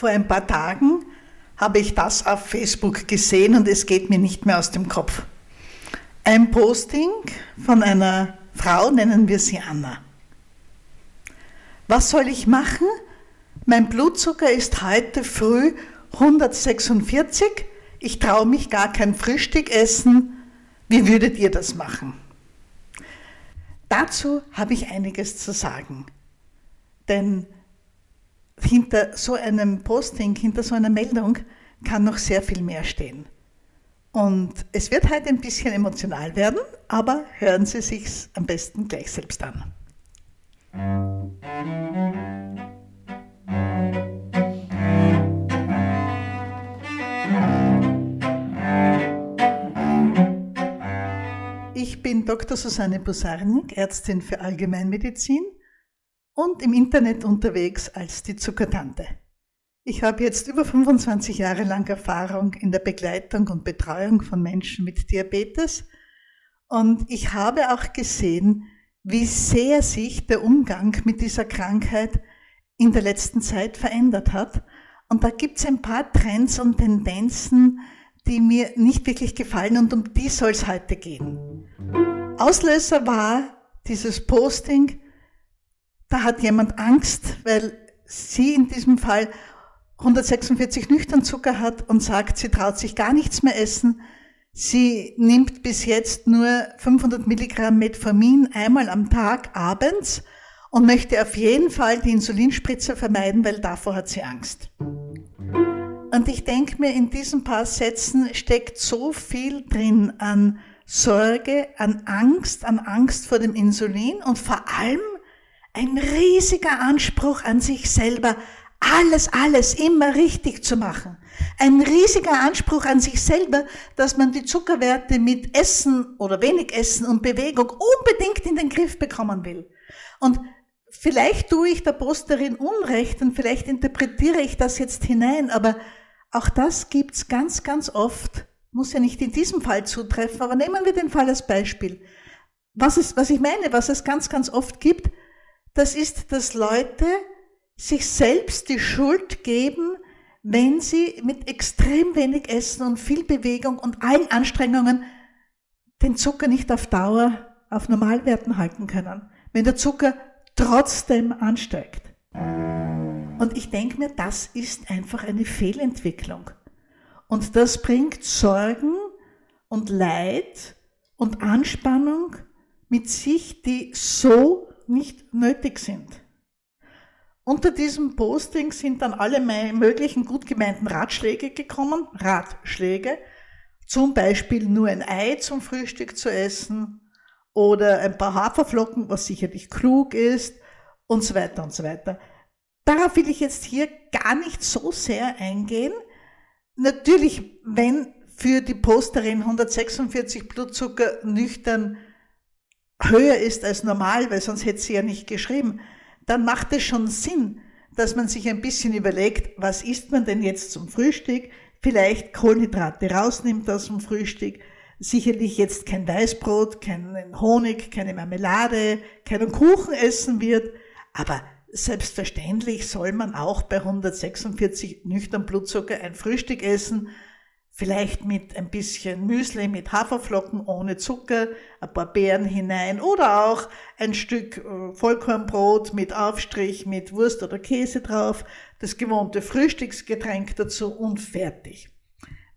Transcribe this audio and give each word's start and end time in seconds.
Vor 0.00 0.08
ein 0.08 0.26
paar 0.26 0.46
Tagen 0.46 1.04
habe 1.58 1.78
ich 1.78 1.94
das 1.94 2.24
auf 2.24 2.46
Facebook 2.46 3.06
gesehen 3.06 3.54
und 3.54 3.68
es 3.68 3.84
geht 3.84 4.08
mir 4.08 4.18
nicht 4.18 4.46
mehr 4.46 4.58
aus 4.58 4.70
dem 4.70 4.88
Kopf. 4.88 5.24
Ein 6.24 6.50
Posting 6.50 7.10
von 7.62 7.82
einer 7.82 8.38
Frau, 8.54 8.90
nennen 8.90 9.28
wir 9.28 9.38
sie 9.38 9.58
Anna. 9.58 9.98
Was 11.86 12.08
soll 12.08 12.28
ich 12.28 12.46
machen? 12.46 12.86
Mein 13.66 13.90
Blutzucker 13.90 14.50
ist 14.50 14.80
heute 14.80 15.22
früh 15.22 15.74
146. 16.14 17.66
Ich 17.98 18.20
traue 18.20 18.46
mich 18.46 18.70
gar 18.70 18.90
kein 18.94 19.14
Frühstück 19.14 19.70
essen. 19.70 20.32
Wie 20.88 21.08
würdet 21.08 21.36
ihr 21.36 21.50
das 21.50 21.74
machen? 21.74 22.14
Dazu 23.90 24.40
habe 24.52 24.72
ich 24.72 24.90
einiges 24.90 25.36
zu 25.36 25.52
sagen. 25.52 26.06
Denn 27.06 27.44
hinter 28.64 29.16
so 29.16 29.34
einem 29.34 29.82
Posting, 29.82 30.34
hinter 30.36 30.62
so 30.62 30.74
einer 30.74 30.90
Meldung 30.90 31.38
kann 31.84 32.04
noch 32.04 32.18
sehr 32.18 32.42
viel 32.42 32.62
mehr 32.62 32.84
stehen. 32.84 33.26
Und 34.12 34.66
es 34.72 34.90
wird 34.90 35.08
heute 35.08 35.28
ein 35.28 35.40
bisschen 35.40 35.72
emotional 35.72 36.34
werden, 36.34 36.58
aber 36.88 37.24
hören 37.38 37.64
Sie 37.64 37.80
sich 37.80 38.28
am 38.34 38.44
besten 38.44 38.88
gleich 38.88 39.10
selbst 39.10 39.42
an. 39.42 39.72
Ich 51.74 52.02
bin 52.02 52.24
Dr. 52.24 52.56
Susanne 52.56 52.98
Busarnik, 52.98 53.76
Ärztin 53.76 54.20
für 54.20 54.40
Allgemeinmedizin 54.40 55.44
und 56.34 56.62
im 56.62 56.72
Internet 56.72 57.24
unterwegs 57.24 57.88
als 57.88 58.22
die 58.22 58.36
Zuckertante. 58.36 59.06
Ich 59.84 60.02
habe 60.02 60.22
jetzt 60.22 60.48
über 60.48 60.64
25 60.64 61.38
Jahre 61.38 61.64
lang 61.64 61.88
Erfahrung 61.88 62.54
in 62.54 62.70
der 62.70 62.80
Begleitung 62.80 63.48
und 63.48 63.64
Betreuung 63.64 64.22
von 64.22 64.42
Menschen 64.42 64.84
mit 64.84 65.10
Diabetes 65.10 65.84
und 66.70 67.04
ich 67.08 67.32
habe 67.32 67.72
auch 67.72 67.92
gesehen, 67.92 68.68
wie 69.02 69.24
sehr 69.24 69.82
sich 69.82 70.28
der 70.28 70.44
Umgang 70.44 70.96
mit 71.04 71.20
dieser 71.20 71.44
Krankheit 71.44 72.20
in 72.76 72.92
der 72.92 73.02
letzten 73.02 73.40
Zeit 73.40 73.76
verändert 73.76 74.32
hat. 74.32 74.62
Und 75.08 75.24
da 75.24 75.30
gibt 75.30 75.58
es 75.58 75.66
ein 75.66 75.82
paar 75.82 76.12
Trends 76.12 76.60
und 76.60 76.78
Tendenzen, 76.78 77.80
die 78.26 78.40
mir 78.40 78.70
nicht 78.76 79.04
wirklich 79.06 79.34
gefallen 79.34 79.78
und 79.78 79.92
um 79.92 80.14
die 80.14 80.28
soll 80.28 80.50
es 80.50 80.68
heute 80.68 80.94
gehen. 80.94 81.66
Auslöser 82.38 83.04
war 83.06 83.42
dieses 83.88 84.26
Posting, 84.26 85.00
da 86.10 86.24
hat 86.24 86.42
jemand 86.42 86.78
Angst, 86.78 87.36
weil 87.44 87.72
sie 88.04 88.54
in 88.54 88.68
diesem 88.68 88.98
Fall 88.98 89.28
146 89.98 90.90
nüchtern 90.90 91.22
Zucker 91.22 91.60
hat 91.60 91.88
und 91.88 92.02
sagt, 92.02 92.36
sie 92.36 92.48
traut 92.48 92.78
sich 92.78 92.94
gar 92.94 93.12
nichts 93.14 93.42
mehr 93.42 93.58
essen. 93.58 94.00
Sie 94.52 95.14
nimmt 95.16 95.62
bis 95.62 95.86
jetzt 95.86 96.26
nur 96.26 96.66
500 96.78 97.26
Milligramm 97.26 97.78
Metformin 97.78 98.50
einmal 98.52 98.88
am 98.88 99.08
Tag 99.08 99.56
abends 99.56 100.24
und 100.70 100.86
möchte 100.86 101.22
auf 101.22 101.36
jeden 101.36 101.70
Fall 101.70 102.00
die 102.00 102.10
Insulinspritze 102.10 102.96
vermeiden, 102.96 103.44
weil 103.44 103.60
davor 103.60 103.94
hat 103.94 104.08
sie 104.08 104.22
Angst. 104.22 104.70
Und 104.78 106.26
ich 106.26 106.42
denke 106.44 106.76
mir, 106.80 106.92
in 106.92 107.10
diesen 107.10 107.44
paar 107.44 107.66
Sätzen 107.66 108.34
steckt 108.34 108.78
so 108.78 109.12
viel 109.12 109.64
drin 109.68 110.14
an 110.18 110.58
Sorge, 110.84 111.68
an 111.76 112.02
Angst, 112.06 112.64
an 112.64 112.80
Angst 112.80 113.28
vor 113.28 113.38
dem 113.38 113.54
Insulin 113.54 114.16
und 114.24 114.38
vor 114.38 114.64
allem 114.76 114.98
ein 115.72 115.98
riesiger 115.98 116.80
Anspruch 116.80 117.44
an 117.44 117.60
sich 117.60 117.90
selber, 117.90 118.36
alles, 118.80 119.32
alles 119.32 119.74
immer 119.74 120.14
richtig 120.14 120.64
zu 120.64 120.76
machen. 120.76 121.18
Ein 121.58 121.80
riesiger 121.80 122.40
Anspruch 122.40 122.86
an 122.86 123.00
sich 123.00 123.22
selber, 123.22 123.64
dass 123.96 124.16
man 124.16 124.32
die 124.32 124.44
Zuckerwerte 124.44 125.18
mit 125.18 125.56
Essen 125.56 126.16
oder 126.18 126.40
wenig 126.40 126.74
Essen 126.74 127.06
und 127.06 127.22
Bewegung 127.22 127.70
unbedingt 127.70 128.46
in 128.46 128.56
den 128.56 128.68
Griff 128.68 128.98
bekommen 128.98 129.44
will. 129.44 129.68
Und 130.18 130.40
vielleicht 130.90 131.50
tue 131.50 131.68
ich 131.68 131.82
der 131.82 131.92
Posterin 131.92 132.56
Unrecht 132.56 133.20
und 133.22 133.32
vielleicht 133.34 133.68
interpretiere 133.68 134.40
ich 134.40 134.56
das 134.56 134.78
jetzt 134.78 135.04
hinein, 135.04 135.50
aber 135.50 135.76
auch 136.30 136.48
das 136.48 136.88
gibt's 136.88 137.28
ganz, 137.28 137.62
ganz 137.62 137.90
oft. 137.90 138.46
Muss 138.72 138.92
ja 138.92 139.00
nicht 139.00 139.20
in 139.20 139.32
diesem 139.32 139.60
Fall 139.60 139.84
zutreffen, 139.84 140.40
aber 140.40 140.54
nehmen 140.54 140.84
wir 140.84 140.92
den 140.92 141.10
Fall 141.10 141.28
als 141.28 141.46
Beispiel. 141.46 142.00
Was, 142.74 142.96
ist, 142.96 143.16
was 143.16 143.30
ich 143.30 143.40
meine, 143.40 143.72
was 143.72 143.88
es 143.88 144.04
ganz, 144.04 144.28
ganz 144.28 144.48
oft 144.48 144.80
gibt, 144.80 145.10
das 145.74 145.94
ist, 145.94 146.32
dass 146.32 146.54
Leute 146.54 147.06
sich 147.76 148.06
selbst 148.06 148.68
die 148.68 148.78
Schuld 148.78 149.44
geben, 149.44 149.96
wenn 150.42 150.80
sie 150.80 151.20
mit 151.24 151.48
extrem 151.48 152.14
wenig 152.14 152.48
Essen 152.48 152.86
und 152.86 152.98
viel 152.98 153.24
Bewegung 153.24 153.78
und 153.78 154.02
allen 154.02 154.30
Anstrengungen 154.30 155.04
den 156.02 156.16
Zucker 156.16 156.48
nicht 156.48 156.72
auf 156.72 156.86
Dauer 156.86 157.46
auf 157.70 157.88
Normalwerten 157.88 158.56
halten 158.56 158.86
können. 158.86 159.30
Wenn 159.52 159.64
der 159.64 159.76
Zucker 159.76 160.14
trotzdem 160.56 161.32
ansteigt. 161.32 162.02
Und 162.32 163.56
ich 163.56 163.70
denke 163.70 163.98
mir, 163.98 164.10
das 164.10 164.50
ist 164.54 164.90
einfach 164.90 165.24
eine 165.24 165.44
Fehlentwicklung. 165.44 166.50
Und 167.28 167.56
das 167.56 167.80
bringt 167.80 168.24
Sorgen 168.24 168.94
und 169.68 169.88
Leid 169.88 170.76
und 171.16 171.42
Anspannung 171.42 172.36
mit 172.88 173.08
sich, 173.08 173.62
die 173.62 173.92
so 173.94 174.69
nicht 174.90 175.32
nötig 175.32 175.78
sind. 175.78 176.08
Unter 177.44 177.70
diesem 177.70 178.16
Posting 178.16 178.70
sind 178.70 179.02
dann 179.02 179.14
alle 179.14 179.40
möglichen 179.40 180.24
gut 180.24 180.46
gemeinten 180.46 180.86
Ratschläge 180.86 181.50
gekommen, 181.50 182.06
Ratschläge, 182.12 183.18
zum 183.86 184.14
Beispiel 184.14 184.68
nur 184.68 184.88
ein 184.88 185.02
Ei 185.02 185.36
zum 185.36 185.60
Frühstück 185.60 186.16
zu 186.16 186.30
essen 186.30 187.10
oder 187.54 187.98
ein 188.00 188.16
paar 188.16 188.34
Haferflocken, 188.34 189.08
was 189.08 189.26
sicherlich 189.26 189.68
klug 189.70 190.14
ist 190.14 190.54
und 191.06 191.24
so 191.24 191.34
weiter 191.34 191.64
und 191.64 191.72
so 191.72 191.82
weiter. 191.82 192.20
Darauf 192.84 193.16
will 193.16 193.28
ich 193.28 193.40
jetzt 193.40 193.64
hier 193.64 193.88
gar 194.12 194.34
nicht 194.36 194.62
so 194.62 194.92
sehr 194.92 195.36
eingehen. 195.38 195.92
Natürlich, 196.76 197.60
wenn 197.64 198.14
für 198.36 198.60
die 198.60 198.74
Posterin 198.74 199.40
146 199.40 200.48
Blutzucker 200.48 201.24
nüchtern 201.24 201.98
höher 203.02 203.36
ist 203.36 203.64
als 203.64 203.84
normal, 203.84 204.30
weil 204.30 204.40
sonst 204.40 204.64
hätte 204.64 204.80
sie 204.80 204.94
ja 204.94 205.02
nicht 205.02 205.26
geschrieben, 205.26 205.80
dann 206.26 206.44
macht 206.44 206.72
es 206.72 206.82
schon 206.82 207.08
Sinn, 207.08 207.60
dass 207.96 208.16
man 208.16 208.28
sich 208.28 208.48
ein 208.48 208.60
bisschen 208.60 208.94
überlegt, 208.94 209.52
was 209.56 209.82
isst 209.82 210.12
man 210.12 210.24
denn 210.24 210.42
jetzt 210.42 210.72
zum 210.72 210.88
Frühstück? 210.88 211.50
Vielleicht 211.80 212.34
Kohlenhydrate 212.34 213.10
rausnimmt 213.10 213.68
aus 213.70 213.86
dem 213.86 214.00
Frühstück. 214.00 214.60
Sicherlich 214.98 215.56
jetzt 215.56 215.86
kein 215.86 216.06
Weißbrot, 216.06 216.82
keinen 216.82 217.40
Honig, 217.40 217.90
keine 217.90 218.12
Marmelade, 218.12 218.98
keinen 219.24 219.50
Kuchen 219.50 219.94
essen 219.94 220.40
wird. 220.40 220.74
Aber 221.14 221.42
selbstverständlich 221.72 222.88
soll 222.88 223.12
man 223.12 223.34
auch 223.34 223.62
bei 223.62 223.78
146 223.78 225.02
nüchtern 225.04 225.46
Blutzucker 225.46 226.00
ein 226.02 226.14
Frühstück 226.14 226.62
essen, 226.62 227.08
vielleicht 227.80 228.26
mit 228.26 228.58
ein 228.58 228.68
bisschen 228.68 229.26
Müsli 229.26 229.66
mit 229.66 229.90
Haferflocken 229.90 230.60
ohne 230.66 230.98
Zucker, 230.98 231.48
ein 231.80 231.92
paar 231.94 232.12
Beeren 232.12 232.44
hinein 232.44 233.00
oder 233.00 233.46
auch 233.46 233.70
ein 233.96 234.12
Stück 234.12 234.58
äh, 234.58 234.92
Vollkornbrot 234.92 235.94
mit 235.94 236.14
Aufstrich 236.14 236.84
mit 236.84 237.14
Wurst 237.14 237.42
oder 237.42 237.58
Käse 237.58 238.02
drauf, 238.02 238.44
das 238.80 238.98
gewohnte 238.98 239.40
Frühstücksgetränk 239.40 240.56
dazu 240.56 240.94
und 240.94 241.20
fertig. 241.20 241.88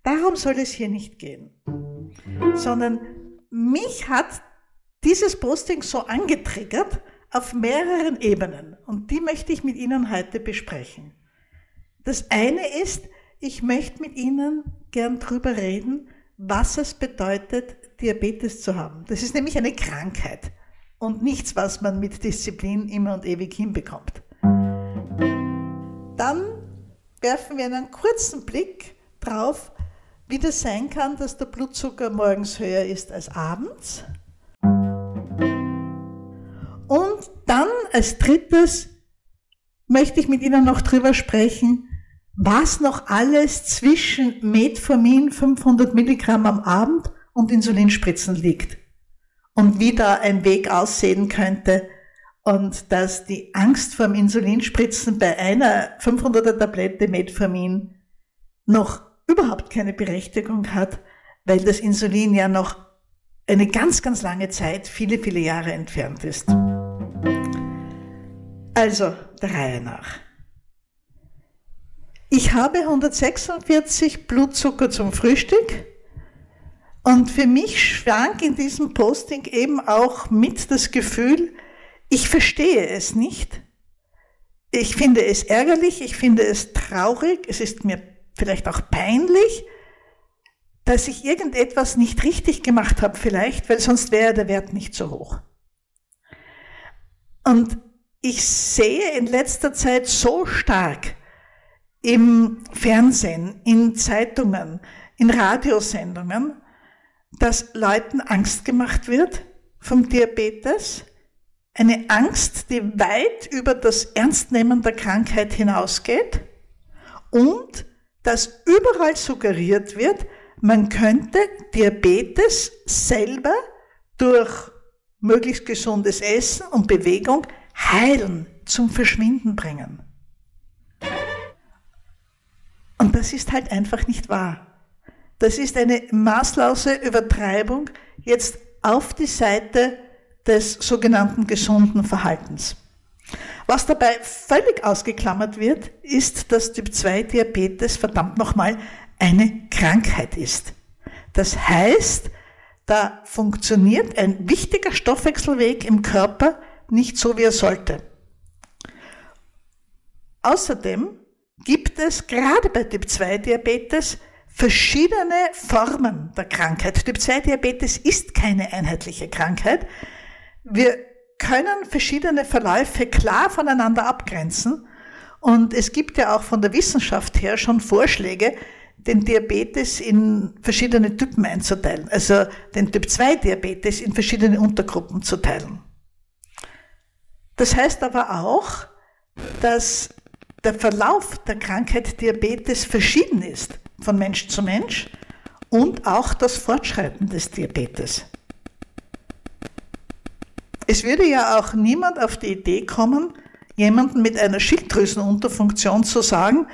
Darum 0.03 0.35
soll 0.35 0.59
es 0.59 0.73
hier 0.73 0.89
nicht 0.89 1.19
gehen, 1.19 1.51
sondern 2.55 2.99
mich 3.49 4.09
hat 4.09 4.41
dieses 5.05 5.39
Posting 5.39 5.83
so 5.83 5.99
angetriggert 5.99 7.01
auf 7.31 7.53
mehreren 7.53 8.19
Ebenen 8.19 8.75
und 8.85 9.09
die 9.09 9.21
möchte 9.21 9.53
ich 9.53 9.63
mit 9.63 9.77
Ihnen 9.77 10.11
heute 10.11 10.41
besprechen. 10.41 11.13
Das 12.03 12.29
eine 12.29 12.81
ist, 12.81 13.07
ich 13.43 13.61
möchte 13.61 14.01
mit 14.01 14.15
Ihnen 14.15 14.63
gern 14.91 15.19
drüber 15.19 15.57
reden, 15.57 16.07
was 16.37 16.77
es 16.77 16.93
bedeutet, 16.93 17.75
Diabetes 17.99 18.61
zu 18.61 18.75
haben. 18.75 19.03
Das 19.09 19.21
ist 19.21 19.35
nämlich 19.35 19.57
eine 19.57 19.73
Krankheit 19.73 20.53
und 20.97 21.21
nichts, 21.21 21.53
was 21.53 21.81
man 21.81 21.99
mit 21.99 22.23
Disziplin 22.23 22.87
immer 22.87 23.13
und 23.13 23.25
ewig 23.25 23.53
hinbekommt. 23.53 24.23
Dann 26.15 26.41
werfen 27.19 27.57
wir 27.57 27.65
einen 27.65 27.91
kurzen 27.91 28.45
Blick 28.45 28.95
drauf, 29.19 29.73
wie 30.29 30.39
das 30.39 30.61
sein 30.61 30.89
kann, 30.89 31.17
dass 31.17 31.35
der 31.35 31.45
Blutzucker 31.45 32.11
morgens 32.11 32.59
höher 32.59 32.85
ist 32.85 33.11
als 33.11 33.27
abends. 33.27 34.05
Und 36.87 37.29
dann 37.45 37.67
als 37.91 38.17
drittes 38.19 38.87
möchte 39.87 40.21
ich 40.21 40.29
mit 40.29 40.41
Ihnen 40.41 40.63
noch 40.63 40.79
drüber 40.79 41.13
sprechen, 41.13 41.89
was 42.35 42.79
noch 42.79 43.07
alles 43.07 43.65
zwischen 43.65 44.35
Metformin 44.41 45.31
500 45.31 45.93
Milligramm 45.93 46.45
am 46.45 46.59
Abend 46.61 47.11
und 47.33 47.51
Insulinspritzen 47.51 48.35
liegt 48.35 48.77
und 49.53 49.79
wie 49.79 49.93
da 49.93 50.15
ein 50.15 50.43
Weg 50.43 50.69
aussehen 50.69 51.29
könnte 51.29 51.87
und 52.43 52.91
dass 52.91 53.25
die 53.25 53.53
Angst 53.53 53.95
vor 53.95 54.07
dem 54.07 54.15
Insulinspritzen 54.15 55.19
bei 55.19 55.37
einer 55.37 55.97
500er 55.99 56.57
Tablette 56.57 57.07
Metformin 57.07 57.95
noch 58.65 59.01
überhaupt 59.27 59.69
keine 59.69 59.93
Berechtigung 59.93 60.73
hat, 60.73 60.99
weil 61.45 61.59
das 61.59 61.79
Insulin 61.79 62.33
ja 62.33 62.47
noch 62.47 62.77
eine 63.47 63.67
ganz, 63.67 64.01
ganz 64.01 64.21
lange 64.21 64.49
Zeit, 64.49 64.87
viele, 64.87 65.19
viele 65.19 65.39
Jahre 65.39 65.73
entfernt 65.73 66.23
ist. 66.23 66.49
Also, 68.75 69.13
der 69.41 69.53
Reihe 69.53 69.81
nach. 69.81 70.22
Ich 72.35 72.53
habe 72.53 72.79
146 72.79 74.25
Blutzucker 74.25 74.89
zum 74.89 75.13
Frühstück 75.13 75.85
und 77.03 77.29
für 77.29 77.45
mich 77.45 77.79
schwank 77.79 78.41
in 78.41 78.55
diesem 78.55 78.95
Posting 78.95 79.45
eben 79.45 79.79
auch 79.79 80.31
mit 80.31 80.71
das 80.71 80.89
Gefühl, 80.89 81.53
ich 82.09 82.27
verstehe 82.27 82.87
es 82.87 83.13
nicht. 83.13 83.61
Ich 84.71 84.95
finde 84.95 85.23
es 85.23 85.43
ärgerlich, 85.43 86.01
ich 86.01 86.17
finde 86.17 86.41
es 86.41 86.73
traurig, 86.73 87.45
es 87.47 87.59
ist 87.59 87.85
mir 87.85 88.01
vielleicht 88.35 88.67
auch 88.67 88.81
peinlich, 88.89 89.65
dass 90.85 91.07
ich 91.07 91.25
irgendetwas 91.25 91.97
nicht 91.97 92.23
richtig 92.23 92.63
gemacht 92.63 93.03
habe 93.03 93.15
vielleicht, 93.15 93.69
weil 93.69 93.79
sonst 93.79 94.11
wäre 94.11 94.33
der 94.33 94.47
Wert 94.47 94.73
nicht 94.73 94.95
so 94.95 95.11
hoch. 95.11 95.37
Und 97.43 97.77
ich 98.21 98.43
sehe 98.43 99.19
in 99.19 99.27
letzter 99.27 99.71
Zeit 99.73 100.07
so 100.07 100.47
stark 100.47 101.15
im 102.03 102.63
Fernsehen, 102.73 103.61
in 103.63 103.95
Zeitungen, 103.95 104.79
in 105.17 105.31
Radiosendungen, 105.31 106.61
dass 107.39 107.73
Leuten 107.73 108.21
Angst 108.21 108.65
gemacht 108.65 109.07
wird 109.07 109.43
vom 109.79 110.07
Diabetes. 110.07 111.05
Eine 111.73 112.05
Angst, 112.09 112.69
die 112.69 112.83
weit 112.99 113.47
über 113.51 113.73
das 113.73 114.05
Ernstnehmen 114.05 114.83
der 114.83 114.95
Krankheit 114.95 115.53
hinausgeht 115.53 116.41
und 117.31 117.85
dass 118.21 118.61
überall 118.65 119.15
suggeriert 119.15 119.97
wird, 119.97 120.27
man 120.61 120.89
könnte 120.89 121.39
Diabetes 121.73 122.71
selber 122.85 123.55
durch 124.17 124.71
möglichst 125.19 125.65
gesundes 125.65 126.21
Essen 126.21 126.67
und 126.67 126.87
Bewegung 126.87 127.47
heilen, 127.75 128.47
zum 128.65 128.89
Verschwinden 128.89 129.55
bringen. 129.55 130.12
Und 133.13 133.19
das 133.19 133.31
ist 133.31 133.51
halt 133.51 133.71
einfach 133.71 134.07
nicht 134.07 134.27
wahr. 134.27 134.65
Das 135.37 135.59
ist 135.59 135.77
eine 135.77 136.01
maßlose 136.09 136.95
Übertreibung 136.95 137.91
jetzt 138.23 138.57
auf 138.81 139.13
die 139.13 139.27
Seite 139.27 139.99
des 140.47 140.73
sogenannten 140.73 141.45
gesunden 141.45 142.03
Verhaltens. 142.03 142.75
Was 143.67 143.85
dabei 143.85 144.17
völlig 144.23 144.83
ausgeklammert 144.83 145.59
wird, 145.59 145.91
ist, 146.01 146.51
dass 146.51 146.73
Typ-2-Diabetes 146.73 147.97
verdammt 147.97 148.39
nochmal 148.39 148.79
eine 149.19 149.67
Krankheit 149.69 150.35
ist. 150.35 150.73
Das 151.33 151.69
heißt, 151.69 152.31
da 152.87 153.21
funktioniert 153.25 154.17
ein 154.17 154.49
wichtiger 154.49 154.91
Stoffwechselweg 154.91 155.85
im 155.85 156.01
Körper 156.01 156.59
nicht 156.89 157.17
so, 157.19 157.37
wie 157.37 157.43
er 157.43 157.51
sollte. 157.51 158.01
Außerdem 160.41 161.19
gibt 161.63 161.99
es 161.99 162.27
gerade 162.27 162.69
bei 162.69 162.83
Typ-2-Diabetes 162.83 164.17
verschiedene 164.47 165.49
Formen 165.53 166.31
der 166.37 166.45
Krankheit. 166.45 167.05
Typ-2-Diabetes 167.05 167.97
ist 167.97 168.33
keine 168.33 168.71
einheitliche 168.71 169.29
Krankheit. 169.29 169.87
Wir 170.63 170.97
können 171.39 171.85
verschiedene 171.89 172.45
Verläufe 172.45 173.05
klar 173.07 173.49
voneinander 173.49 174.05
abgrenzen. 174.05 174.87
Und 175.39 175.73
es 175.73 175.91
gibt 175.91 176.17
ja 176.17 176.35
auch 176.35 176.43
von 176.43 176.61
der 176.61 176.71
Wissenschaft 176.73 177.41
her 177.41 177.57
schon 177.57 177.81
Vorschläge, 177.81 178.55
den 178.97 179.25
Diabetes 179.25 179.99
in 179.99 180.57
verschiedene 180.61 181.17
Typen 181.17 181.45
einzuteilen, 181.45 182.07
also 182.09 182.45
den 182.75 182.91
Typ-2-Diabetes 182.91 183.99
in 183.99 184.13
verschiedene 184.13 184.59
Untergruppen 184.59 185.21
zu 185.21 185.37
teilen. 185.37 185.81
Das 187.57 187.75
heißt 187.75 188.03
aber 188.03 188.39
auch, 188.39 188.87
dass 189.61 190.09
der 190.63 190.73
Verlauf 190.73 191.37
der 191.39 191.59
Krankheit 191.59 192.21
Diabetes 192.21 192.85
verschieden 192.85 193.41
ist 193.41 193.79
von 194.01 194.17
Mensch 194.17 194.47
zu 194.47 194.61
Mensch 194.61 195.09
und 195.69 196.05
auch 196.05 196.33
das 196.33 196.57
Fortschreiten 196.57 197.27
des 197.27 197.51
Diabetes. 197.51 198.25
Es 200.87 201.03
würde 201.03 201.27
ja 201.27 201.59
auch 201.59 201.73
niemand 201.73 202.21
auf 202.21 202.37
die 202.37 202.53
Idee 202.53 202.85
kommen, 202.85 203.33
jemanden 203.75 204.21
mit 204.21 204.37
einer 204.37 204.59
Schilddrüsenunterfunktion 204.59 206.03
zu 206.03 206.21
sagen, 206.21 206.67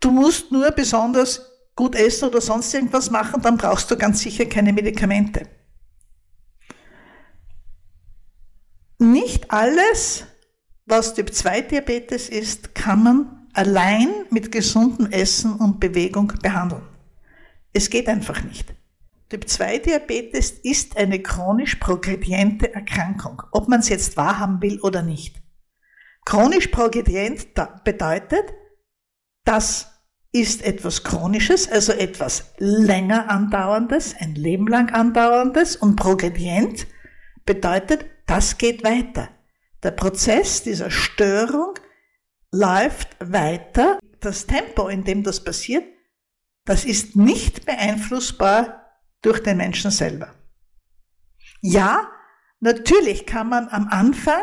du 0.00 0.10
musst 0.10 0.52
nur 0.52 0.70
besonders 0.70 1.52
gut 1.74 1.94
essen 1.94 2.28
oder 2.28 2.40
sonst 2.40 2.72
irgendwas 2.72 3.10
machen, 3.10 3.42
dann 3.42 3.58
brauchst 3.58 3.90
du 3.90 3.96
ganz 3.96 4.20
sicher 4.20 4.46
keine 4.46 4.72
Medikamente. 4.72 5.48
Nicht 8.98 9.50
alles, 9.50 10.24
was 10.86 11.14
Typ-2-Diabetes 11.14 12.28
ist, 12.28 12.74
kann 12.74 13.02
man 13.02 13.48
allein 13.52 14.08
mit 14.30 14.52
gesundem 14.52 15.10
Essen 15.10 15.54
und 15.56 15.80
Bewegung 15.80 16.32
behandeln. 16.40 16.82
Es 17.72 17.90
geht 17.90 18.08
einfach 18.08 18.42
nicht. 18.44 18.72
Typ-2-Diabetes 19.28 20.52
ist 20.62 20.96
eine 20.96 21.20
chronisch 21.20 21.74
progrediente 21.76 22.72
Erkrankung, 22.72 23.42
ob 23.50 23.68
man 23.68 23.80
es 23.80 23.88
jetzt 23.88 24.16
wahrhaben 24.16 24.62
will 24.62 24.80
oder 24.80 25.02
nicht. 25.02 25.42
Chronisch 26.24 26.68
progredient 26.68 27.48
bedeutet, 27.84 28.54
das 29.44 29.88
ist 30.32 30.62
etwas 30.62 31.02
Chronisches, 31.02 31.68
also 31.68 31.92
etwas 31.92 32.52
länger 32.58 33.28
andauerndes, 33.28 34.14
ein 34.18 34.34
Leben 34.34 34.68
lang 34.68 34.90
andauerndes 34.90 35.76
und 35.76 35.96
progredient 35.96 36.86
bedeutet, 37.44 38.06
das 38.26 38.58
geht 38.58 38.84
weiter. 38.84 39.28
Der 39.86 39.92
Prozess 39.92 40.64
dieser 40.64 40.90
Störung 40.90 41.74
läuft 42.50 43.16
weiter. 43.20 44.00
Das 44.18 44.44
Tempo, 44.44 44.88
in 44.88 45.04
dem 45.04 45.22
das 45.22 45.44
passiert, 45.44 45.84
das 46.64 46.84
ist 46.84 47.14
nicht 47.14 47.66
beeinflussbar 47.66 48.84
durch 49.22 49.40
den 49.44 49.58
Menschen 49.58 49.92
selber. 49.92 50.34
Ja, 51.60 52.10
natürlich 52.58 53.26
kann 53.26 53.48
man 53.48 53.68
am 53.68 53.86
Anfang 53.86 54.42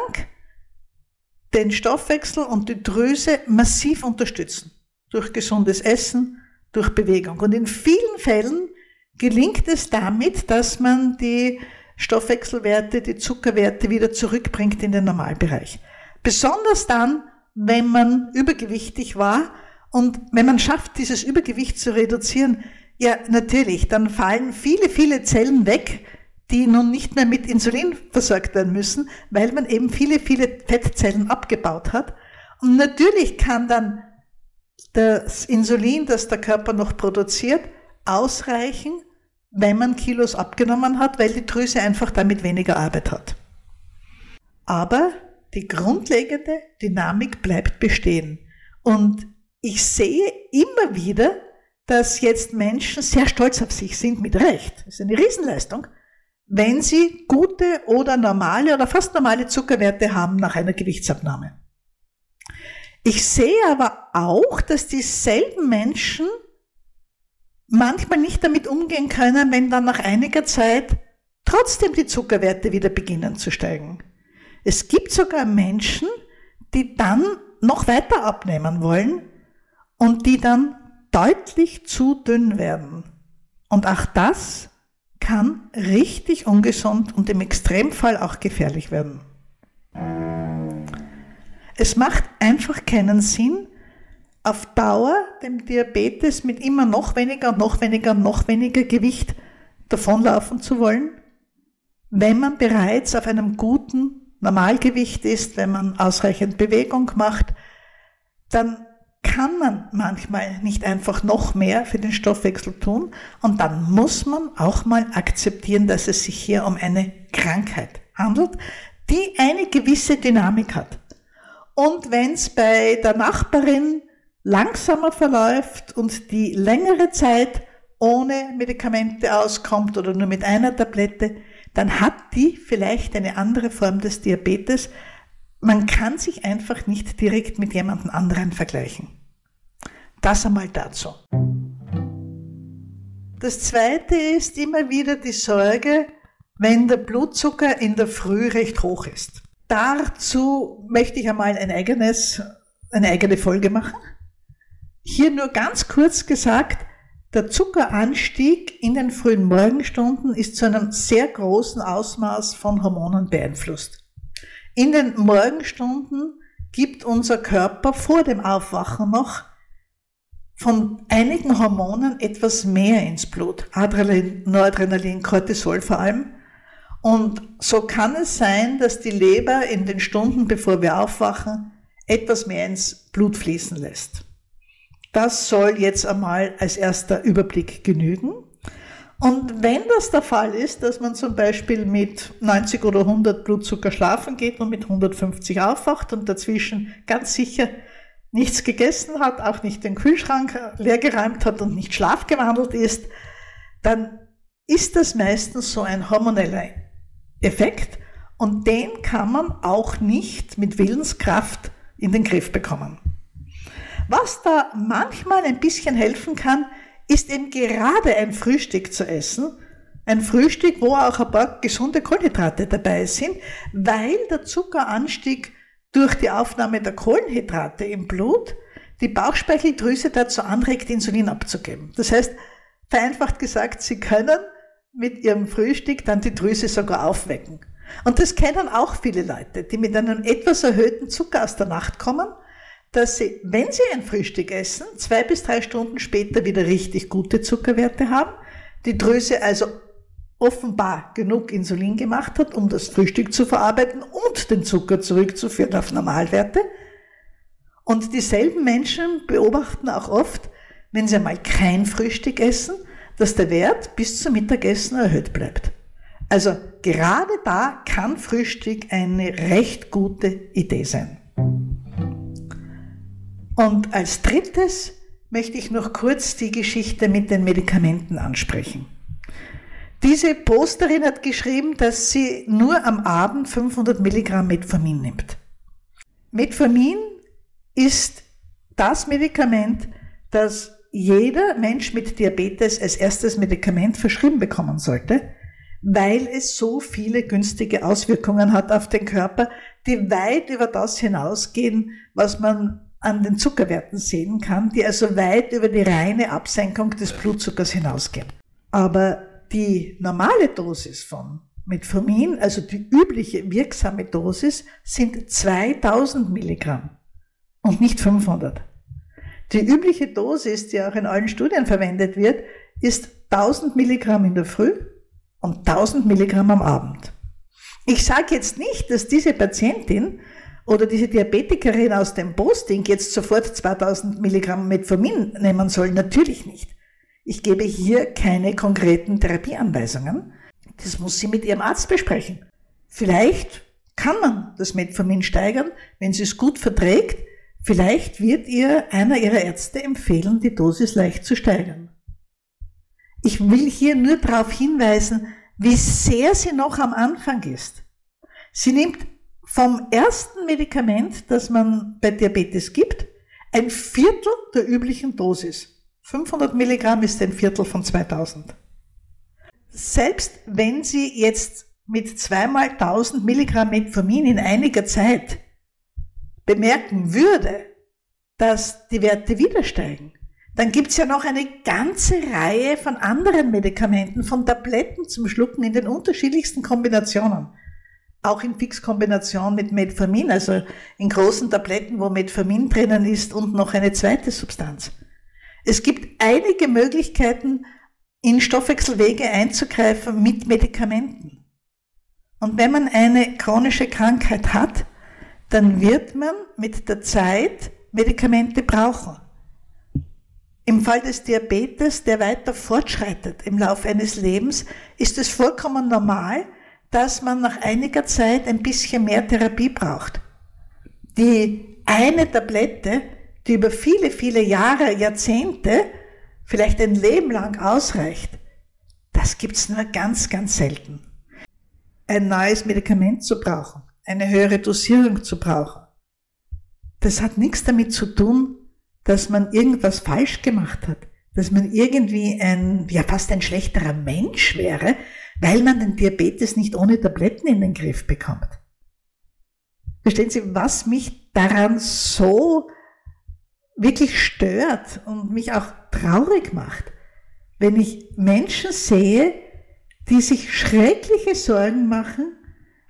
den 1.54 1.74
Stoffwechsel 1.74 2.46
und 2.46 2.70
die 2.70 2.82
Drüse 2.82 3.42
massiv 3.46 4.06
unterstützen. 4.06 4.72
Durch 5.10 5.34
gesundes 5.34 5.82
Essen, 5.82 6.42
durch 6.72 6.96
Bewegung. 6.96 7.42
Und 7.42 7.54
in 7.54 7.68
vielen 7.68 8.18
Fällen 8.18 8.70
gelingt 9.18 9.68
es 9.68 9.90
damit, 9.90 10.50
dass 10.50 10.80
man 10.80 11.18
die 11.18 11.60
Stoffwechselwerte, 11.96 13.02
die 13.02 13.16
Zuckerwerte 13.16 13.90
wieder 13.90 14.12
zurückbringt 14.12 14.82
in 14.84 14.92
den 14.92 15.06
Normalbereich. 15.06 15.80
Besonders 16.24 16.88
dann, 16.88 17.24
wenn 17.56 17.88
man 17.88 18.32
übergewichtig 18.34 19.16
war 19.16 19.52
und 19.92 20.20
wenn 20.32 20.46
man 20.46 20.60
schafft, 20.60 20.98
dieses 20.98 21.24
Übergewicht 21.24 21.80
zu 21.80 21.94
reduzieren, 21.94 22.64
ja, 22.98 23.18
natürlich. 23.30 23.88
Dann 23.88 24.10
fallen 24.10 24.54
viele, 24.54 24.90
viele 24.90 25.24
Zellen 25.24 25.66
weg, 25.66 26.06
die 26.52 26.68
nun 26.68 26.92
nicht 26.92 27.16
mehr 27.16 27.26
mit 27.26 27.48
Insulin 27.48 27.98
versorgt 28.12 28.56
werden 28.56 28.74
müssen, 28.74 29.10
weil 29.30 29.52
man 29.52 29.66
eben 29.66 29.90
viele, 29.90 30.20
viele 30.20 30.60
Fettzellen 30.68 31.30
abgebaut 31.30 31.94
hat. 31.94 32.14
Und 32.62 32.78
natürlich 32.78 33.38
kann 33.38 33.68
dann 33.68 34.04
das 34.94 35.46
Insulin, 35.46 36.06
das 36.06 36.28
der 36.28 36.40
Körper 36.40 36.74
noch 36.74 36.96
produziert, 36.96 37.62
ausreichen, 38.06 38.94
wenn 39.54 39.78
man 39.78 39.96
Kilos 39.96 40.36
abgenommen 40.36 40.98
hat, 41.00 41.20
weil 41.20 41.32
die 41.32 41.46
Drüse 41.46 41.82
einfach 41.82 42.10
damit 42.10 42.44
weniger 42.44 42.76
Arbeit 42.76 43.12
hat. 43.12 43.36
Aber 44.66 45.12
die 45.54 45.68
grundlegende 45.68 46.60
Dynamik 46.82 47.42
bleibt 47.44 47.80
bestehen. 47.80 48.40
Und 48.82 49.28
ich 49.62 49.84
sehe 49.86 50.28
immer 50.52 50.96
wieder, 50.96 51.38
dass 51.86 52.22
jetzt 52.22 52.54
Menschen 52.54 53.04
sehr 53.04 53.28
stolz 53.28 53.62
auf 53.62 53.72
sich 53.72 53.98
sind, 53.98 54.22
mit 54.22 54.36
Recht. 54.36 54.84
Das 54.86 54.96
ist 54.96 55.02
eine 55.02 55.18
Riesenleistung, 55.18 55.86
wenn 56.48 56.82
sie 56.82 57.26
gute 57.28 57.82
oder 57.86 58.18
normale 58.18 58.74
oder 58.74 58.88
fast 58.88 59.14
normale 59.14 59.48
Zuckerwerte 59.48 60.14
haben 60.14 60.38
nach 60.38 60.56
einer 60.56 60.74
Gewichtsabnahme. 60.74 61.60
Ich 63.04 63.24
sehe 63.26 63.68
aber 63.70 64.10
auch, 64.14 64.62
dass 64.62 64.88
dieselben 64.88 65.70
Menschen 65.70 66.28
manchmal 67.74 68.20
nicht 68.20 68.44
damit 68.44 68.68
umgehen 68.68 69.10
können, 69.10 69.52
wenn 69.52 69.72
dann 69.72 69.84
nach 69.84 70.00
einiger 70.00 70.46
Zeit 70.46 70.96
trotzdem 71.44 71.94
die 71.94 72.06
Zuckerwerte 72.06 72.72
wieder 72.72 72.90
beginnen 72.90 73.36
zu 73.36 73.50
steigen. 73.50 73.98
Es 74.64 74.88
gibt 74.88 75.12
sogar 75.12 75.46
Menschen, 75.46 76.08
die 76.74 76.96
dann 76.96 77.24
noch 77.62 77.88
weiter 77.88 78.24
abnehmen 78.24 78.82
wollen 78.82 79.24
und 79.98 80.28
die 80.28 80.40
dann 80.40 80.76
deutlich 81.12 81.88
zu 81.88 82.24
dünn 82.24 82.60
werden. 82.60 83.04
Und 83.70 83.88
auch 83.88 84.06
das 84.06 84.70
kann 85.20 85.72
richtig 85.76 86.46
ungesund 86.46 87.18
und 87.18 87.30
im 87.30 87.42
Extremfall 87.42 88.18
auch 88.18 88.40
gefährlich 88.40 88.92
werden. 88.92 89.22
Es 91.76 91.96
macht 91.96 92.24
einfach 92.40 92.86
keinen 92.86 93.22
Sinn, 93.22 93.68
auf 94.44 94.66
Dauer 94.76 95.16
dem 95.42 95.66
Diabetes 95.66 96.44
mit 96.44 96.60
immer 96.60 96.86
noch 96.86 97.16
weniger 97.16 97.50
und 97.50 97.58
noch 97.58 97.80
weniger 97.82 98.12
und 98.12 98.22
noch 98.22 98.48
weniger 98.48 98.84
Gewicht 98.84 99.36
davonlaufen 99.90 100.62
zu 100.62 100.80
wollen, 100.80 101.12
wenn 102.10 102.40
man 102.40 102.58
bereits 102.58 103.16
auf 103.16 103.26
einem 103.26 103.58
guten 103.58 104.36
Normalgewicht 104.40 105.26
ist, 105.26 105.58
wenn 105.58 105.72
man 105.72 105.98
ausreichend 105.98 106.58
Bewegung 106.58 107.12
macht, 107.16 107.54
dann 108.52 108.86
kann 109.24 109.58
man 109.58 109.88
manchmal 109.94 110.60
nicht 110.62 110.84
einfach 110.84 111.24
noch 111.24 111.56
mehr 111.56 111.86
für 111.86 111.98
den 111.98 112.12
Stoffwechsel 112.12 112.78
tun 112.80 113.12
und 113.42 113.60
dann 113.62 113.90
muss 113.90 114.26
man 114.26 114.50
auch 114.58 114.84
mal 114.86 115.08
akzeptieren, 115.14 115.88
dass 115.88 116.08
es 116.10 116.26
sich 116.26 116.38
hier 116.38 116.66
um 116.66 116.76
eine 116.76 117.12
Krankheit 117.32 118.02
handelt, 118.14 118.52
die 119.10 119.34
eine 119.40 119.68
gewisse 119.68 120.18
Dynamik 120.18 120.76
hat. 120.76 121.00
Und 121.74 122.12
wenn 122.12 122.34
es 122.34 122.50
bei 122.50 123.00
der 123.02 123.18
Nachbarin 123.18 124.04
langsamer 124.44 125.12
verläuft 125.12 125.96
und 125.96 126.32
die 126.32 126.54
längere 126.54 127.10
Zeit 127.12 127.64
ohne 128.00 128.54
Medikamente 128.58 129.38
auskommt 129.38 129.98
oder 129.98 130.14
nur 130.14 130.28
mit 130.28 130.44
einer 130.44 130.76
Tablette, 130.76 131.38
dann 131.74 132.02
hat 132.02 132.14
die 132.36 132.58
vielleicht 132.58 133.16
eine 133.16 133.38
andere 133.38 133.70
Form 133.70 134.00
des 134.00 134.22
Diabetes. 134.22 134.90
Man 135.62 135.86
kann 135.86 136.18
sich 136.18 136.44
einfach 136.44 136.86
nicht 136.86 137.20
direkt 137.22 137.60
mit 137.60 137.74
jemandem 137.74 138.10
anderen 138.10 138.52
vergleichen. 138.52 139.08
Das 140.22 140.46
einmal 140.46 140.68
dazu. 140.68 141.14
Das 143.40 143.60
zweite 143.60 144.16
ist 144.16 144.58
immer 144.58 144.90
wieder 144.90 145.16
die 145.16 145.32
Sorge, 145.32 146.08
wenn 146.58 146.88
der 146.88 146.98
Blutzucker 146.98 147.82
in 147.82 147.96
der 147.96 148.08
Früh 148.08 148.48
recht 148.50 148.84
hoch 148.84 149.08
ist. 149.08 149.44
Dazu 149.68 150.86
möchte 150.90 151.20
ich 151.20 151.30
einmal 151.30 151.58
ein 151.58 151.72
eigenes, 151.72 152.42
eine 152.92 153.10
eigene 153.10 153.38
Folge 153.38 153.70
machen. 153.70 153.96
Hier 155.04 155.32
nur 155.32 155.50
ganz 155.50 155.90
kurz 155.90 156.26
gesagt, 156.26 156.86
der 157.34 157.50
Zuckeranstieg 157.50 158.82
in 158.82 158.94
den 158.94 159.12
frühen 159.12 159.44
Morgenstunden 159.44 160.34
ist 160.34 160.56
zu 160.56 160.66
einem 160.66 160.92
sehr 160.92 161.28
großen 161.28 161.82
Ausmaß 161.82 162.56
von 162.56 162.84
Hormonen 162.84 163.30
beeinflusst. 163.30 164.06
In 164.76 164.92
den 164.92 165.16
Morgenstunden 165.18 166.40
gibt 166.72 167.04
unser 167.04 167.38
Körper 167.38 167.94
vor 167.94 168.24
dem 168.24 168.40
Aufwachen 168.40 169.12
noch 169.12 169.44
von 170.56 171.06
einigen 171.10 171.60
Hormonen 171.60 172.20
etwas 172.20 172.64
mehr 172.64 173.04
ins 173.04 173.30
Blut. 173.30 173.68
Adrenalin, 173.74 174.44
Noradrenalin, 174.46 175.22
Cortisol 175.22 175.82
vor 175.82 176.00
allem. 176.00 176.34
Und 177.02 177.42
so 177.60 177.82
kann 177.82 178.16
es 178.16 178.38
sein, 178.38 178.80
dass 178.80 179.02
die 179.02 179.12
Leber 179.12 179.66
in 179.68 179.86
den 179.86 180.00
Stunden, 180.00 180.48
bevor 180.48 180.82
wir 180.82 181.00
aufwachen, 181.00 181.72
etwas 182.08 182.48
mehr 182.48 182.68
ins 182.68 183.10
Blut 183.12 183.36
fließen 183.36 183.78
lässt. 183.78 184.26
Das 185.14 185.48
soll 185.48 185.80
jetzt 185.80 186.06
einmal 186.06 186.56
als 186.60 186.76
erster 186.76 187.24
Überblick 187.24 187.84
genügen. 187.84 188.34
Und 189.20 189.64
wenn 189.64 189.84
das 189.96 190.12
der 190.12 190.24
Fall 190.24 190.54
ist, 190.54 190.84
dass 190.84 191.00
man 191.00 191.16
zum 191.16 191.36
Beispiel 191.36 191.86
mit 191.86 192.34
90 192.42 192.84
oder 192.84 193.02
100 193.02 193.46
Blutzucker 193.46 193.92
schlafen 193.92 194.36
geht 194.36 194.60
und 194.60 194.70
mit 194.70 194.84
150 194.84 195.62
aufwacht 195.62 196.12
und 196.12 196.28
dazwischen 196.28 196.94
ganz 197.06 197.36
sicher 197.36 197.70
nichts 198.32 198.64
gegessen 198.64 199.20
hat, 199.20 199.40
auch 199.40 199.62
nicht 199.64 199.84
den 199.84 199.96
Kühlschrank 199.96 200.60
leergeräumt 200.78 201.46
hat 201.46 201.62
und 201.62 201.76
nicht 201.76 201.94
schlafgewandelt 201.94 202.74
ist, 202.74 203.06
dann 203.84 204.20
ist 204.68 204.96
das 204.96 205.14
meistens 205.14 205.72
so 205.72 205.84
ein 205.84 206.10
hormoneller 206.10 206.70
Effekt 207.40 208.00
und 208.38 208.66
den 208.66 208.90
kann 209.04 209.32
man 209.32 209.52
auch 209.62 210.00
nicht 210.00 210.58
mit 210.58 210.80
Willenskraft 210.80 211.72
in 211.98 212.12
den 212.12 212.24
Griff 212.24 212.52
bekommen. 212.52 212.98
Was 214.10 214.42
da 214.44 214.72
manchmal 214.76 215.44
ein 215.44 215.60
bisschen 215.60 215.96
helfen 215.96 216.36
kann, 216.36 216.66
ist 217.08 217.32
eben 217.32 217.50
gerade 217.50 218.16
ein 218.16 218.34
Frühstück 218.34 218.94
zu 218.94 219.08
essen. 219.08 219.58
Ein 220.06 220.22
Frühstück, 220.22 220.82
wo 220.82 220.96
auch 220.96 221.20
ein 221.20 221.32
paar 221.32 221.62
gesunde 221.62 222.02
Kohlenhydrate 222.02 222.68
dabei 222.68 223.06
sind, 223.06 223.38
weil 223.72 224.18
der 224.30 224.44
Zuckeranstieg 224.44 225.54
durch 225.94 226.16
die 226.16 226.30
Aufnahme 226.30 226.82
der 226.82 226.94
Kohlenhydrate 226.94 227.86
im 227.86 228.08
Blut 228.08 228.56
die 229.00 229.08
Bauchspeicheldrüse 229.08 230.10
dazu 230.10 230.42
anregt, 230.42 230.90
Insulin 230.90 231.30
abzugeben. 231.30 231.94
Das 231.96 232.12
heißt, 232.12 232.34
vereinfacht 232.90 233.40
gesagt, 233.40 233.82
Sie 233.82 234.00
können 234.00 234.40
mit 234.94 235.24
Ihrem 235.24 235.48
Frühstück 235.48 236.04
dann 236.06 236.22
die 236.22 236.36
Drüse 236.36 236.68
sogar 236.68 237.08
aufwecken. 237.08 237.62
Und 238.04 238.20
das 238.20 238.36
kennen 238.36 238.68
auch 238.68 238.96
viele 238.96 239.24
Leute, 239.24 239.64
die 239.64 239.78
mit 239.78 239.96
einem 239.96 240.24
etwas 240.24 240.64
erhöhten 240.64 241.10
Zucker 241.10 241.44
aus 241.44 241.56
der 241.56 241.68
Nacht 241.68 242.00
kommen 242.00 242.28
dass 242.94 243.18
sie, 243.18 243.42
wenn 243.44 243.72
sie 243.72 243.82
ein 243.92 244.04
Frühstück 244.04 244.52
essen, 244.52 244.86
zwei 244.98 245.24
bis 245.24 245.44
drei 245.44 245.62
Stunden 245.62 246.00
später 246.00 246.46
wieder 246.46 246.66
richtig 246.66 247.10
gute 247.10 247.42
Zuckerwerte 247.42 248.10
haben, 248.10 248.32
die 248.86 248.98
Drüse 248.98 249.42
also 249.42 249.66
offenbar 250.38 251.12
genug 251.16 251.52
Insulin 251.52 251.98
gemacht 251.98 252.38
hat, 252.38 252.54
um 252.54 252.70
das 252.70 252.90
Frühstück 252.90 253.34
zu 253.34 253.46
verarbeiten 253.46 254.04
und 254.04 254.52
den 254.52 254.64
Zucker 254.64 255.02
zurückzuführen 255.02 255.74
auf 255.74 255.92
Normalwerte. 255.92 256.60
Und 257.84 258.14
dieselben 258.14 258.64
Menschen 258.64 259.24
beobachten 259.28 259.90
auch 259.90 260.10
oft, 260.10 260.50
wenn 260.92 261.08
sie 261.08 261.16
einmal 261.16 261.38
kein 261.38 261.86
Frühstück 261.86 262.40
essen, 262.40 262.76
dass 263.18 263.36
der 263.36 263.50
Wert 263.50 263.96
bis 263.96 264.22
zum 264.22 264.34
Mittagessen 264.34 265.00
erhöht 265.00 265.34
bleibt. 265.34 265.72
Also 266.30 266.58
gerade 266.82 267.34
da 267.44 267.84
kann 267.86 268.18
Frühstück 268.18 268.92
eine 268.92 269.38
recht 269.50 269.92
gute 269.92 270.28
Idee 270.28 270.84
sein. 270.84 271.18
Und 273.56 273.94
als 273.94 274.22
drittes 274.22 274.94
möchte 275.30 275.58
ich 275.58 275.72
noch 275.72 275.94
kurz 275.94 276.36
die 276.36 276.52
Geschichte 276.52 277.10
mit 277.10 277.30
den 277.30 277.44
Medikamenten 277.44 278.18
ansprechen. 278.18 278.86
Diese 280.04 280.36
Posterin 280.36 281.04
hat 281.04 281.24
geschrieben, 281.24 281.78
dass 281.78 282.12
sie 282.12 282.46
nur 282.48 282.86
am 282.86 283.00
Abend 283.02 283.48
500 283.48 284.00
Milligramm 284.00 284.48
Metformin 284.48 285.02
nimmt. 285.02 285.38
Metformin 286.32 286.98
ist 287.74 288.24
das 288.76 289.08
Medikament, 289.08 289.88
das 290.30 290.74
jeder 290.92 291.58
Mensch 291.58 291.94
mit 291.94 292.20
Diabetes 292.20 292.82
als 292.82 292.96
erstes 292.96 293.38
Medikament 293.38 293.98
verschrieben 293.98 294.40
bekommen 294.40 294.78
sollte, 294.78 295.22
weil 295.82 296.28
es 296.28 296.58
so 296.58 296.80
viele 296.80 297.24
günstige 297.24 297.86
Auswirkungen 297.86 298.52
hat 298.52 298.72
auf 298.72 298.90
den 298.90 299.06
Körper, 299.06 299.50
die 299.88 300.10
weit 300.12 300.50
über 300.50 300.68
das 300.68 300.98
hinausgehen, 301.00 301.92
was 302.14 302.40
man 302.40 302.82
an 303.04 303.22
den 303.22 303.38
Zuckerwerten 303.38 303.98
sehen 303.98 304.40
kann, 304.40 304.70
die 304.70 304.86
also 304.86 305.16
weit 305.16 305.52
über 305.52 305.68
die 305.68 305.82
reine 305.82 306.32
Absenkung 306.32 306.92
des 306.92 307.12
Blutzuckers 307.12 307.72
hinausgehen. 307.72 308.28
Aber 308.72 309.22
die 309.52 309.98
normale 310.00 310.48
Dosis 310.48 311.04
von 311.04 311.42
Metformin, 311.66 312.40
also 312.40 312.62
die 312.62 312.90
übliche 312.90 313.50
wirksame 313.52 314.06
Dosis, 314.06 314.66
sind 314.84 315.30
2000 315.30 316.30
Milligramm 316.30 316.92
und 317.62 317.82
nicht 317.82 318.00
500. 318.00 318.62
Die 319.52 319.60
übliche 319.60 320.08
Dosis, 320.08 320.70
die 320.70 320.82
auch 320.82 320.96
in 320.96 321.06
allen 321.06 321.28
Studien 321.28 321.66
verwendet 321.66 322.16
wird, 322.16 322.44
ist 322.82 323.10
1000 323.30 323.76
Milligramm 323.76 324.26
in 324.26 324.36
der 324.36 324.46
Früh 324.46 324.74
und 325.42 325.68
1000 325.68 326.06
Milligramm 326.06 326.52
am 326.52 326.62
Abend. 326.62 327.12
Ich 327.86 328.06
sage 328.06 328.34
jetzt 328.34 328.58
nicht, 328.58 328.90
dass 328.90 329.08
diese 329.08 329.34
Patientin 329.34 330.20
oder 330.66 330.86
diese 330.86 331.08
Diabetikerin 331.08 331.94
aus 331.94 332.14
dem 332.14 332.36
Posting 332.36 332.84
jetzt 332.86 333.14
sofort 333.14 333.46
2000 333.46 334.22
Milligramm 334.22 334.68
Metformin 334.68 335.34
nehmen 335.40 335.70
soll. 335.70 335.92
Natürlich 335.92 336.46
nicht. 336.46 336.76
Ich 337.26 337.44
gebe 337.44 337.64
hier 337.64 338.14
keine 338.14 338.56
konkreten 338.56 339.20
Therapieanweisungen. 339.20 340.34
Das 340.78 341.00
muss 341.00 341.20
sie 341.20 341.28
mit 341.28 341.46
ihrem 341.46 341.62
Arzt 341.62 341.90
besprechen. 341.90 342.46
Vielleicht 342.88 343.62
kann 343.96 344.20
man 344.22 344.54
das 344.58 344.74
Metformin 344.74 345.22
steigern, 345.22 345.72
wenn 346.00 346.14
sie 346.14 346.24
es 346.24 346.38
gut 346.38 346.60
verträgt. 346.60 347.26
Vielleicht 347.64 348.20
wird 348.20 348.48
ihr 348.48 348.92
einer 348.92 349.18
ihrer 349.18 349.42
Ärzte 349.42 349.84
empfehlen, 349.84 350.40
die 350.40 350.56
Dosis 350.56 350.96
leicht 350.96 351.26
zu 351.26 351.36
steigern. 351.36 351.90
Ich 353.24 353.40
will 353.40 353.70
hier 353.70 353.96
nur 353.96 354.18
darauf 354.18 354.52
hinweisen, 354.52 355.28
wie 355.58 355.76
sehr 355.76 356.36
sie 356.36 356.52
noch 356.52 356.80
am 356.80 356.94
Anfang 356.94 357.44
ist. 357.44 357.84
Sie 358.52 358.74
nimmt 358.74 358.98
vom 359.46 359.88
ersten 359.92 360.46
Medikament, 360.46 361.30
das 361.30 361.50
man 361.50 361.98
bei 362.02 362.12
Diabetes 362.12 362.74
gibt, 362.74 363.08
ein 363.52 363.70
Viertel 363.70 364.32
der 364.54 364.68
üblichen 364.68 365.16
Dosis. 365.16 365.70
500 366.02 366.54
Milligramm 366.54 367.04
ist 367.04 367.22
ein 367.22 367.32
Viertel 367.32 367.66
von 367.66 367.84
2000. 367.84 368.56
Selbst 369.70 370.40
wenn 370.46 370.84
Sie 370.84 371.20
jetzt 371.20 371.68
mit 371.88 372.20
zweimal 372.20 372.70
1000 372.70 373.24
Milligramm 373.24 373.70
Metformin 373.70 374.26
in 374.26 374.40
einiger 374.40 374.86
Zeit 374.86 375.40
bemerken 376.46 377.14
würde, 377.14 377.66
dass 378.38 378.88
die 378.90 379.02
Werte 379.02 379.38
wieder 379.38 379.64
steigen, 379.64 380.14
dann 380.56 380.72
gibt's 380.72 380.98
ja 380.98 381.06
noch 381.06 381.26
eine 381.26 381.48
ganze 381.64 382.16
Reihe 382.32 382.78
von 382.78 382.96
anderen 382.98 383.52
Medikamenten, 383.52 384.24
von 384.24 384.46
Tabletten 384.46 385.08
zum 385.08 385.28
Schlucken 385.28 385.64
in 385.64 385.74
den 385.74 385.88
unterschiedlichsten 385.88 386.62
Kombinationen 386.62 387.48
auch 388.24 388.44
in 388.44 388.56
Fixkombination 388.56 389.54
mit 389.54 389.72
Metformin, 389.72 390.32
also 390.32 390.64
in 390.98 391.10
großen 391.10 391.50
Tabletten, 391.50 392.00
wo 392.00 392.10
Metformin 392.10 392.70
drinnen 392.70 393.06
ist 393.06 393.34
und 393.34 393.54
noch 393.54 393.74
eine 393.74 393.92
zweite 393.92 394.32
Substanz. 394.32 394.92
Es 395.66 395.84
gibt 395.84 396.22
einige 396.22 396.68
Möglichkeiten, 396.68 397.66
in 398.22 398.40
Stoffwechselwege 398.40 399.30
einzugreifen 399.30 400.24
mit 400.24 400.48
Medikamenten. 400.48 401.46
Und 402.40 402.58
wenn 402.58 402.72
man 402.72 402.88
eine 402.88 403.38
chronische 403.38 403.88
Krankheit 403.88 404.54
hat, 404.54 404.86
dann 405.50 405.82
wird 405.82 406.16
man 406.16 406.34
mit 406.58 406.88
der 406.88 407.02
Zeit 407.02 407.72
Medikamente 407.92 408.64
brauchen. 408.64 409.18
Im 410.66 410.82
Fall 410.82 411.02
des 411.02 411.24
Diabetes, 411.24 412.06
der 412.06 412.22
weiter 412.22 412.54
fortschreitet 412.54 413.46
im 413.46 413.58
Laufe 413.58 413.90
eines 413.90 414.16
Lebens, 414.16 414.66
ist 414.98 415.18
es 415.18 415.28
vollkommen 415.28 415.90
normal, 415.90 416.46
dass 416.94 417.22
man 417.22 417.42
nach 417.42 417.62
einiger 417.62 418.06
Zeit 418.06 418.48
ein 418.48 418.62
bisschen 418.62 419.06
mehr 419.06 419.28
Therapie 419.28 419.70
braucht. 419.70 420.22
Die 421.18 421.82
eine 421.86 422.30
Tablette, 422.30 423.02
die 423.48 423.54
über 423.54 423.72
viele, 423.72 424.12
viele 424.12 424.42
Jahre, 424.42 424.94
Jahrzehnte, 424.94 425.86
vielleicht 426.46 426.80
ein 426.80 426.96
Leben 426.96 427.32
lang 427.32 427.60
ausreicht, 427.60 428.30
das 429.12 429.38
gibt's 429.38 429.70
nur 429.70 429.84
ganz, 429.86 430.30
ganz 430.30 430.58
selten. 430.58 431.02
Ein 432.08 432.28
neues 432.28 432.66
Medikament 432.66 433.24
zu 433.24 433.40
brauchen, 433.40 433.82
eine 434.06 434.30
höhere 434.30 434.60
Dosierung 434.60 435.24
zu 435.24 435.40
brauchen, 435.40 435.84
das 437.00 437.22
hat 437.22 437.38
nichts 437.38 437.64
damit 437.64 437.92
zu 437.92 438.06
tun, 438.06 438.58
dass 439.04 439.30
man 439.30 439.52
irgendwas 439.52 440.00
falsch 440.00 440.42
gemacht 440.42 440.88
hat, 440.88 441.08
dass 441.36 441.52
man 441.52 441.72
irgendwie 441.72 442.40
ein, 442.40 442.88
ja 442.90 443.04
fast 443.04 443.32
ein 443.32 443.42
schlechterer 443.42 443.94
Mensch 443.94 444.56
wäre, 444.58 444.96
weil 445.44 445.62
man 445.62 445.80
den 445.80 445.98
Diabetes 445.98 446.56
nicht 446.56 446.74
ohne 446.74 447.02
Tabletten 447.02 447.48
in 447.48 447.60
den 447.60 447.74
Griff 447.74 448.08
bekommt. 448.08 448.48
Verstehen 450.02 450.30
Sie, 450.30 450.56
was 450.56 450.86
mich 450.86 451.32
daran 451.34 451.80
so 451.80 452.70
wirklich 453.76 454.24
stört 454.24 455.02
und 455.06 455.32
mich 455.32 455.52
auch 455.52 455.66
traurig 455.92 456.54
macht, 456.54 456.86
wenn 457.60 457.76
ich 457.76 458.14
Menschen 458.16 458.72
sehe, 458.72 459.34
die 460.10 460.22
sich 460.22 460.54
schreckliche 460.54 461.36
Sorgen 461.36 461.88
machen, 461.90 462.38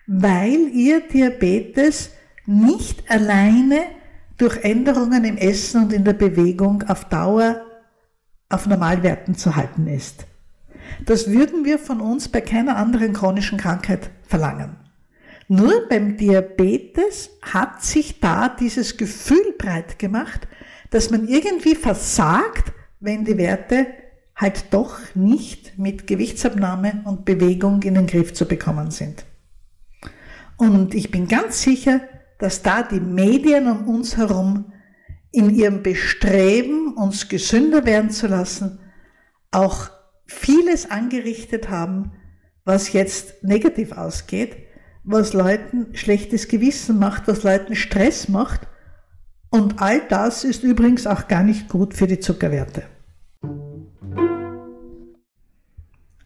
weil 0.05 0.67
ihr 0.69 1.01
Diabetes 1.07 2.11
nicht 2.45 3.09
alleine 3.09 3.81
durch 4.37 4.63
Änderungen 4.63 5.25
im 5.25 5.37
Essen 5.37 5.85
und 5.85 5.93
in 5.93 6.03
der 6.03 6.13
Bewegung 6.13 6.83
auf 6.83 7.05
Dauer 7.05 7.65
auf 8.49 8.67
Normalwerten 8.67 9.33
zu 9.35 9.55
halten 9.55 9.87
ist. 9.87 10.27
Das 11.05 11.31
würden 11.31 11.65
wir 11.65 11.79
von 11.79 12.01
uns 12.01 12.29
bei 12.29 12.41
keiner 12.41 12.77
anderen 12.77 13.13
chronischen 13.13 13.57
Krankheit 13.57 14.09
verlangen. 14.23 14.77
Nur 15.47 15.87
beim 15.89 16.17
Diabetes 16.17 17.29
hat 17.41 17.83
sich 17.83 18.19
da 18.19 18.49
dieses 18.49 18.97
Gefühl 18.97 19.53
breit 19.57 19.99
gemacht, 19.99 20.47
dass 20.89 21.09
man 21.09 21.27
irgendwie 21.27 21.75
versagt, 21.75 22.71
wenn 22.99 23.25
die 23.25 23.37
Werte 23.37 23.87
halt 24.35 24.65
doch 24.71 24.97
nicht 25.15 25.77
mit 25.77 26.07
Gewichtsabnahme 26.07 27.03
und 27.05 27.25
Bewegung 27.25 27.81
in 27.81 27.95
den 27.95 28.07
Griff 28.07 28.33
zu 28.33 28.47
bekommen 28.47 28.91
sind. 28.91 29.25
Und 30.57 30.95
ich 30.95 31.11
bin 31.11 31.27
ganz 31.27 31.61
sicher, 31.61 32.01
dass 32.39 32.61
da 32.61 32.83
die 32.83 32.99
Medien 32.99 33.67
um 33.67 33.87
uns 33.87 34.17
herum 34.17 34.71
in 35.31 35.49
ihrem 35.49 35.83
Bestreben, 35.83 36.93
uns 36.93 37.27
gesünder 37.27 37.85
werden 37.85 38.11
zu 38.11 38.27
lassen, 38.27 38.79
auch 39.51 39.89
vieles 40.25 40.89
angerichtet 40.89 41.69
haben, 41.69 42.13
was 42.65 42.93
jetzt 42.93 43.43
negativ 43.43 43.91
ausgeht, 43.91 44.55
was 45.03 45.33
Leuten 45.33 45.95
schlechtes 45.95 46.47
Gewissen 46.47 46.97
macht, 46.97 47.27
was 47.27 47.43
Leuten 47.43 47.75
Stress 47.75 48.29
macht. 48.29 48.67
Und 49.49 49.81
all 49.81 50.01
das 50.07 50.43
ist 50.43 50.63
übrigens 50.63 51.05
auch 51.05 51.27
gar 51.27 51.43
nicht 51.43 51.67
gut 51.69 51.93
für 51.93 52.07
die 52.07 52.19
Zuckerwerte. 52.19 52.83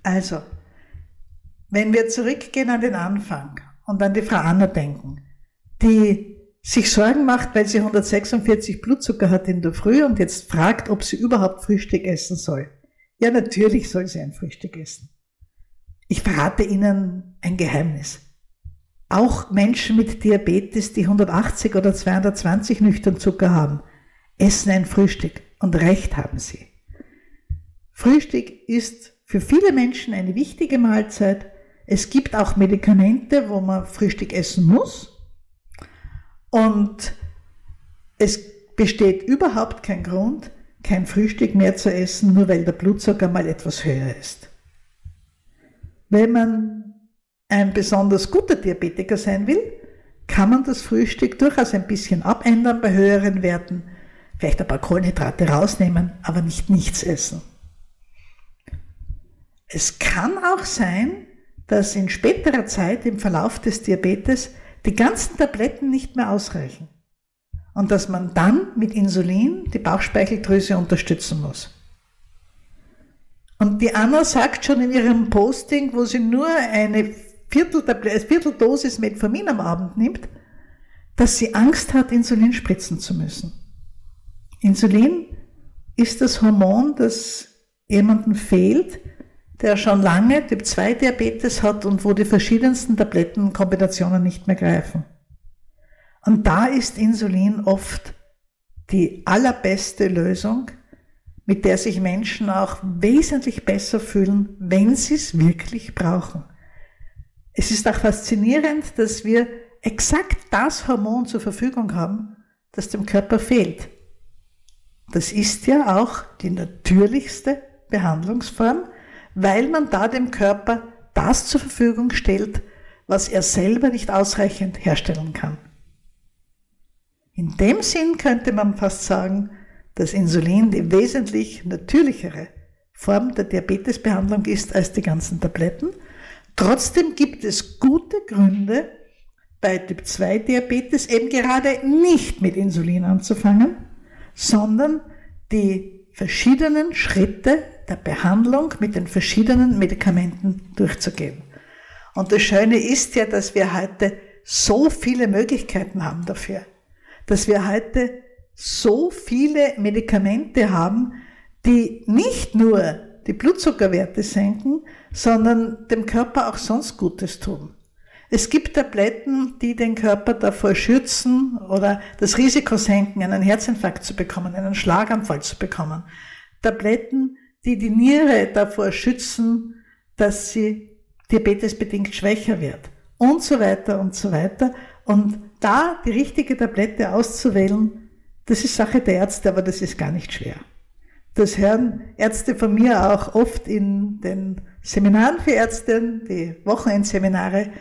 Also, 0.04 0.42
wenn 1.70 1.94
wir 1.94 2.08
zurückgehen 2.08 2.70
an 2.70 2.80
den 2.80 2.96
Anfang 2.96 3.60
und 3.86 4.02
an 4.02 4.14
die 4.14 4.22
Frau 4.22 4.38
Anna 4.38 4.68
denken, 4.68 5.26
die 5.82 6.38
sich 6.62 6.92
Sorgen 6.92 7.26
macht, 7.26 7.56
weil 7.56 7.68
sie 7.68 7.80
146 7.80 8.82
Blutzucker 8.82 9.30
hat 9.30 9.48
in 9.48 9.62
der 9.62 9.74
Früh 9.74 10.04
und 10.04 10.20
jetzt 10.20 10.50
fragt, 10.50 10.90
ob 10.90 11.04
sie 11.04 11.18
überhaupt 11.18 11.64
Frühstück 11.64 12.06
essen 12.06 12.38
soll. 12.38 12.70
Ja, 13.20 13.32
natürlich 13.32 13.90
soll 13.90 14.08
sie 14.08 14.20
ein 14.20 14.34
Frühstück 14.34 14.78
essen. 14.78 15.10
Ich 16.08 16.22
verrate 16.22 16.64
Ihnen 16.64 17.38
ein 17.42 17.58
Geheimnis. 17.58 18.20
Auch 19.10 19.52
Menschen 19.52 19.98
mit 19.98 20.24
Diabetes, 20.24 20.94
die 20.94 21.04
180 21.04 21.76
oder 21.76 21.94
220 21.94 22.82
nüchtern 22.82 23.18
Zucker 23.18 23.52
haben, 23.52 23.82
essen 24.38 24.72
ein 24.72 24.86
Frühstück 24.86 25.42
und 25.60 25.76
recht 25.76 26.18
haben 26.18 26.40
sie. 26.40 26.68
Frühstück 27.92 28.52
ist 28.68 29.14
für 29.26 29.42
viele 29.42 29.72
Menschen 29.74 30.14
eine 30.14 30.36
wichtige 30.36 30.78
Mahlzeit. 30.78 31.52
Es 31.86 32.10
gibt 32.10 32.36
auch 32.36 32.56
Medikamente, 32.56 33.50
wo 33.50 33.62
man 33.62 33.86
Frühstück 33.86 34.34
essen 34.34 34.66
muss, 34.66 35.18
und 36.50 37.14
es 38.18 38.40
besteht 38.76 39.24
überhaupt 39.24 39.84
kein 39.84 40.04
Grund, 40.04 40.52
kein 40.84 41.06
Frühstück 41.06 41.56
mehr 41.56 41.76
zu 41.76 41.94
essen, 41.94 42.34
nur 42.34 42.48
weil 42.48 42.64
der 42.64 42.72
Blutzucker 42.72 43.28
mal 43.28 43.48
etwas 43.48 43.84
höher 43.84 44.16
ist. 44.16 44.50
Wenn 46.10 46.32
man 46.32 46.94
ein 47.50 47.74
besonders 47.74 48.32
guter 48.32 48.56
Diabetiker 48.56 49.18
sein 49.18 49.48
will, 49.48 49.60
kann 50.28 50.50
man 50.50 50.64
das 50.64 50.82
Frühstück 50.82 51.40
durchaus 51.40 51.74
ein 51.74 51.88
bisschen 51.88 52.24
abändern 52.24 52.82
bei 52.82 52.92
höheren 52.92 53.42
Werten, 53.42 53.84
vielleicht 54.38 54.62
ein 54.62 54.68
paar 54.68 54.80
Kohlenhydrate 54.80 55.48
rausnehmen, 55.48 56.12
aber 56.22 56.42
nicht 56.42 56.70
nichts 56.70 57.04
essen. 57.04 57.42
Es 59.68 60.00
kann 60.00 60.38
auch 60.38 60.64
sein, 60.64 61.28
dass 61.68 61.96
in 61.96 62.08
späterer 62.08 62.66
Zeit 62.66 63.06
im 63.06 63.20
Verlauf 63.20 63.60
des 63.60 63.84
Diabetes 63.84 64.52
die 64.86 64.96
ganzen 64.96 65.38
Tabletten 65.38 65.90
nicht 65.90 66.16
mehr 66.16 66.32
ausreichen 66.32 66.88
und 67.78 67.92
dass 67.92 68.10
man 68.10 68.34
dann 68.34 68.70
mit 68.76 68.92
Insulin 68.92 69.66
die 69.72 69.78
Bauchspeicheldrüse 69.78 70.76
unterstützen 70.76 71.42
muss. 71.42 71.70
Und 73.60 73.84
die 73.84 73.94
Anna 73.94 74.24
sagt 74.24 74.66
schon 74.66 74.82
in 74.82 74.92
ihrem 74.92 75.30
Posting, 75.30 75.94
wo 75.94 76.04
sie 76.04 76.18
nur 76.18 76.48
eine 76.48 77.14
Vierteldosis 77.50 78.98
Metformin 78.98 79.48
am 79.48 79.60
Abend 79.60 79.96
nimmt, 79.96 80.28
dass 81.18 81.38
sie 81.38 81.54
Angst 81.54 81.94
hat, 81.94 82.12
Insulin 82.12 82.52
spritzen 82.52 83.00
zu 83.00 83.14
müssen. 83.14 83.54
Insulin 84.60 85.28
ist 85.96 86.22
das 86.22 86.42
Hormon, 86.42 86.96
das 86.96 87.48
jemandem 87.88 88.34
fehlt, 88.34 89.00
der 89.62 89.78
schon 89.78 90.02
lange 90.02 90.48
Typ 90.48 90.66
2 90.66 90.96
Diabetes 90.96 91.62
hat 91.62 91.86
und 91.86 92.04
wo 92.04 92.14
die 92.14 92.26
verschiedensten 92.26 92.98
Tablettenkombinationen 92.98 94.24
nicht 94.24 94.48
mehr 94.48 94.56
greifen. 94.56 95.06
Und 96.28 96.46
da 96.46 96.66
ist 96.66 96.98
Insulin 96.98 97.62
oft 97.62 98.14
die 98.92 99.22
allerbeste 99.26 100.10
Lösung, 100.10 100.70
mit 101.46 101.64
der 101.64 101.78
sich 101.78 102.02
Menschen 102.02 102.50
auch 102.50 102.80
wesentlich 102.84 103.64
besser 103.64 104.02
fühlen, 104.02 104.50
wenn 104.60 104.98
sie 104.98 105.14
es 105.14 105.40
wirklich 105.40 105.96
brauchen. 105.96 106.44
Es 107.54 107.72
ist 107.72 107.88
auch 107.88 107.96
faszinierend, 107.96 109.00
dass 109.00 109.24
wir 109.24 109.48
exakt 109.82 110.38
das 110.52 110.90
Hormon 110.90 111.28
zur 111.28 111.40
Verfügung 111.40 111.96
haben, 111.96 112.36
das 112.74 112.90
dem 112.90 113.06
Körper 113.06 113.40
fehlt. 113.40 113.88
Das 115.14 115.32
ist 115.32 115.66
ja 115.66 115.96
auch 115.96 116.26
die 116.42 116.50
natürlichste 116.50 117.62
Behandlungsform, 117.90 118.84
weil 119.34 119.70
man 119.70 119.90
da 119.90 120.10
dem 120.10 120.30
Körper 120.30 120.90
das 121.14 121.48
zur 121.48 121.62
Verfügung 121.62 122.12
stellt, 122.12 122.62
was 123.08 123.30
er 123.30 123.44
selber 123.44 123.88
nicht 123.88 124.12
ausreichend 124.12 124.84
herstellen 124.84 125.32
kann. 125.32 125.58
In 127.38 127.56
dem 127.56 127.84
Sinn 127.84 128.18
könnte 128.18 128.52
man 128.52 128.76
fast 128.76 129.06
sagen, 129.06 129.52
dass 129.94 130.14
Insulin 130.14 130.72
die 130.72 130.92
wesentlich 130.92 131.66
natürlichere 131.66 132.48
Form 132.94 133.36
der 133.36 133.46
Diabetesbehandlung 133.46 134.46
ist 134.46 134.76
als 134.76 134.92
die 134.92 135.04
ganzen 135.04 135.40
Tabletten. 135.40 135.92
Trotzdem 136.56 137.14
gibt 137.14 137.44
es 137.44 137.80
gute 137.80 138.18
Gründe, 138.28 138.90
bei 139.62 139.78
Typ 139.78 140.04
2 140.04 140.40
Diabetes 140.40 141.08
eben 141.10 141.30
gerade 141.30 141.88
nicht 141.88 142.42
mit 142.42 142.56
Insulin 142.56 143.04
anzufangen, 143.04 143.78
sondern 144.34 145.02
die 145.52 146.08
verschiedenen 146.14 146.96
Schritte 146.96 147.64
der 147.88 147.98
Behandlung 147.98 148.74
mit 148.80 148.96
den 148.96 149.06
verschiedenen 149.06 149.78
Medikamenten 149.78 150.72
durchzugehen. 150.76 151.44
Und 152.16 152.32
das 152.32 152.42
Schöne 152.42 152.78
ist 152.78 153.14
ja, 153.14 153.26
dass 153.26 153.54
wir 153.54 153.80
heute 153.80 154.18
so 154.44 154.90
viele 154.90 155.28
Möglichkeiten 155.28 156.04
haben 156.04 156.26
dafür, 156.26 156.66
dass 157.28 157.48
wir 157.48 157.68
heute 157.68 158.24
so 158.56 159.12
viele 159.12 159.74
Medikamente 159.78 160.72
haben, 160.72 161.14
die 161.66 162.04
nicht 162.08 162.56
nur 162.56 163.00
die 163.28 163.34
Blutzuckerwerte 163.34 164.24
senken, 164.24 164.82
sondern 165.12 165.88
dem 165.90 166.06
Körper 166.06 166.50
auch 166.50 166.58
sonst 166.58 166.98
Gutes 166.98 167.40
tun. 167.40 167.76
Es 168.30 168.50
gibt 168.50 168.76
Tabletten, 168.76 169.56
die 169.62 169.76
den 169.76 169.96
Körper 169.96 170.34
davor 170.34 170.76
schützen 170.76 171.58
oder 171.70 172.02
das 172.20 172.38
Risiko 172.38 172.76
senken, 172.78 173.22
einen 173.24 173.42
Herzinfarkt 173.42 174.04
zu 174.04 174.16
bekommen, 174.16 174.56
einen 174.56 174.76
Schlaganfall 174.76 175.42
zu 175.42 175.58
bekommen. 175.58 176.04
Tabletten, 176.62 177.38
die 177.64 177.78
die 177.78 177.90
Niere 177.90 178.48
davor 178.54 178.92
schützen, 178.92 179.84
dass 180.18 180.52
sie 180.52 180.98
diabetesbedingt 181.32 182.16
schwächer 182.16 182.60
wird 182.60 182.90
und 183.18 183.44
so 183.44 183.60
weiter 183.60 184.00
und 184.00 184.16
so 184.16 184.32
weiter. 184.32 184.74
Und 185.06 185.40
da 185.60 186.00
die 186.06 186.12
richtige 186.12 186.56
Tablette 186.58 187.14
auszuwählen, 187.14 188.10
das 188.46 188.64
ist 188.64 188.76
Sache 188.76 189.02
der 189.02 189.16
Ärzte, 189.16 189.50
aber 189.50 189.62
das 189.62 189.82
ist 189.82 189.98
gar 189.98 190.12
nicht 190.12 190.32
schwer. 190.34 190.56
Das 191.34 191.58
hören 191.58 192.02
Ärzte 192.18 192.56
von 192.56 192.74
mir 192.74 193.12
auch 193.12 193.36
oft 193.36 193.68
in 193.68 194.22
den 194.22 194.62
Seminaren 194.82 195.40
für 195.40 195.52
Ärzte, 195.52 196.22
die 196.28 196.56
Wochenendseminare, 196.66 197.72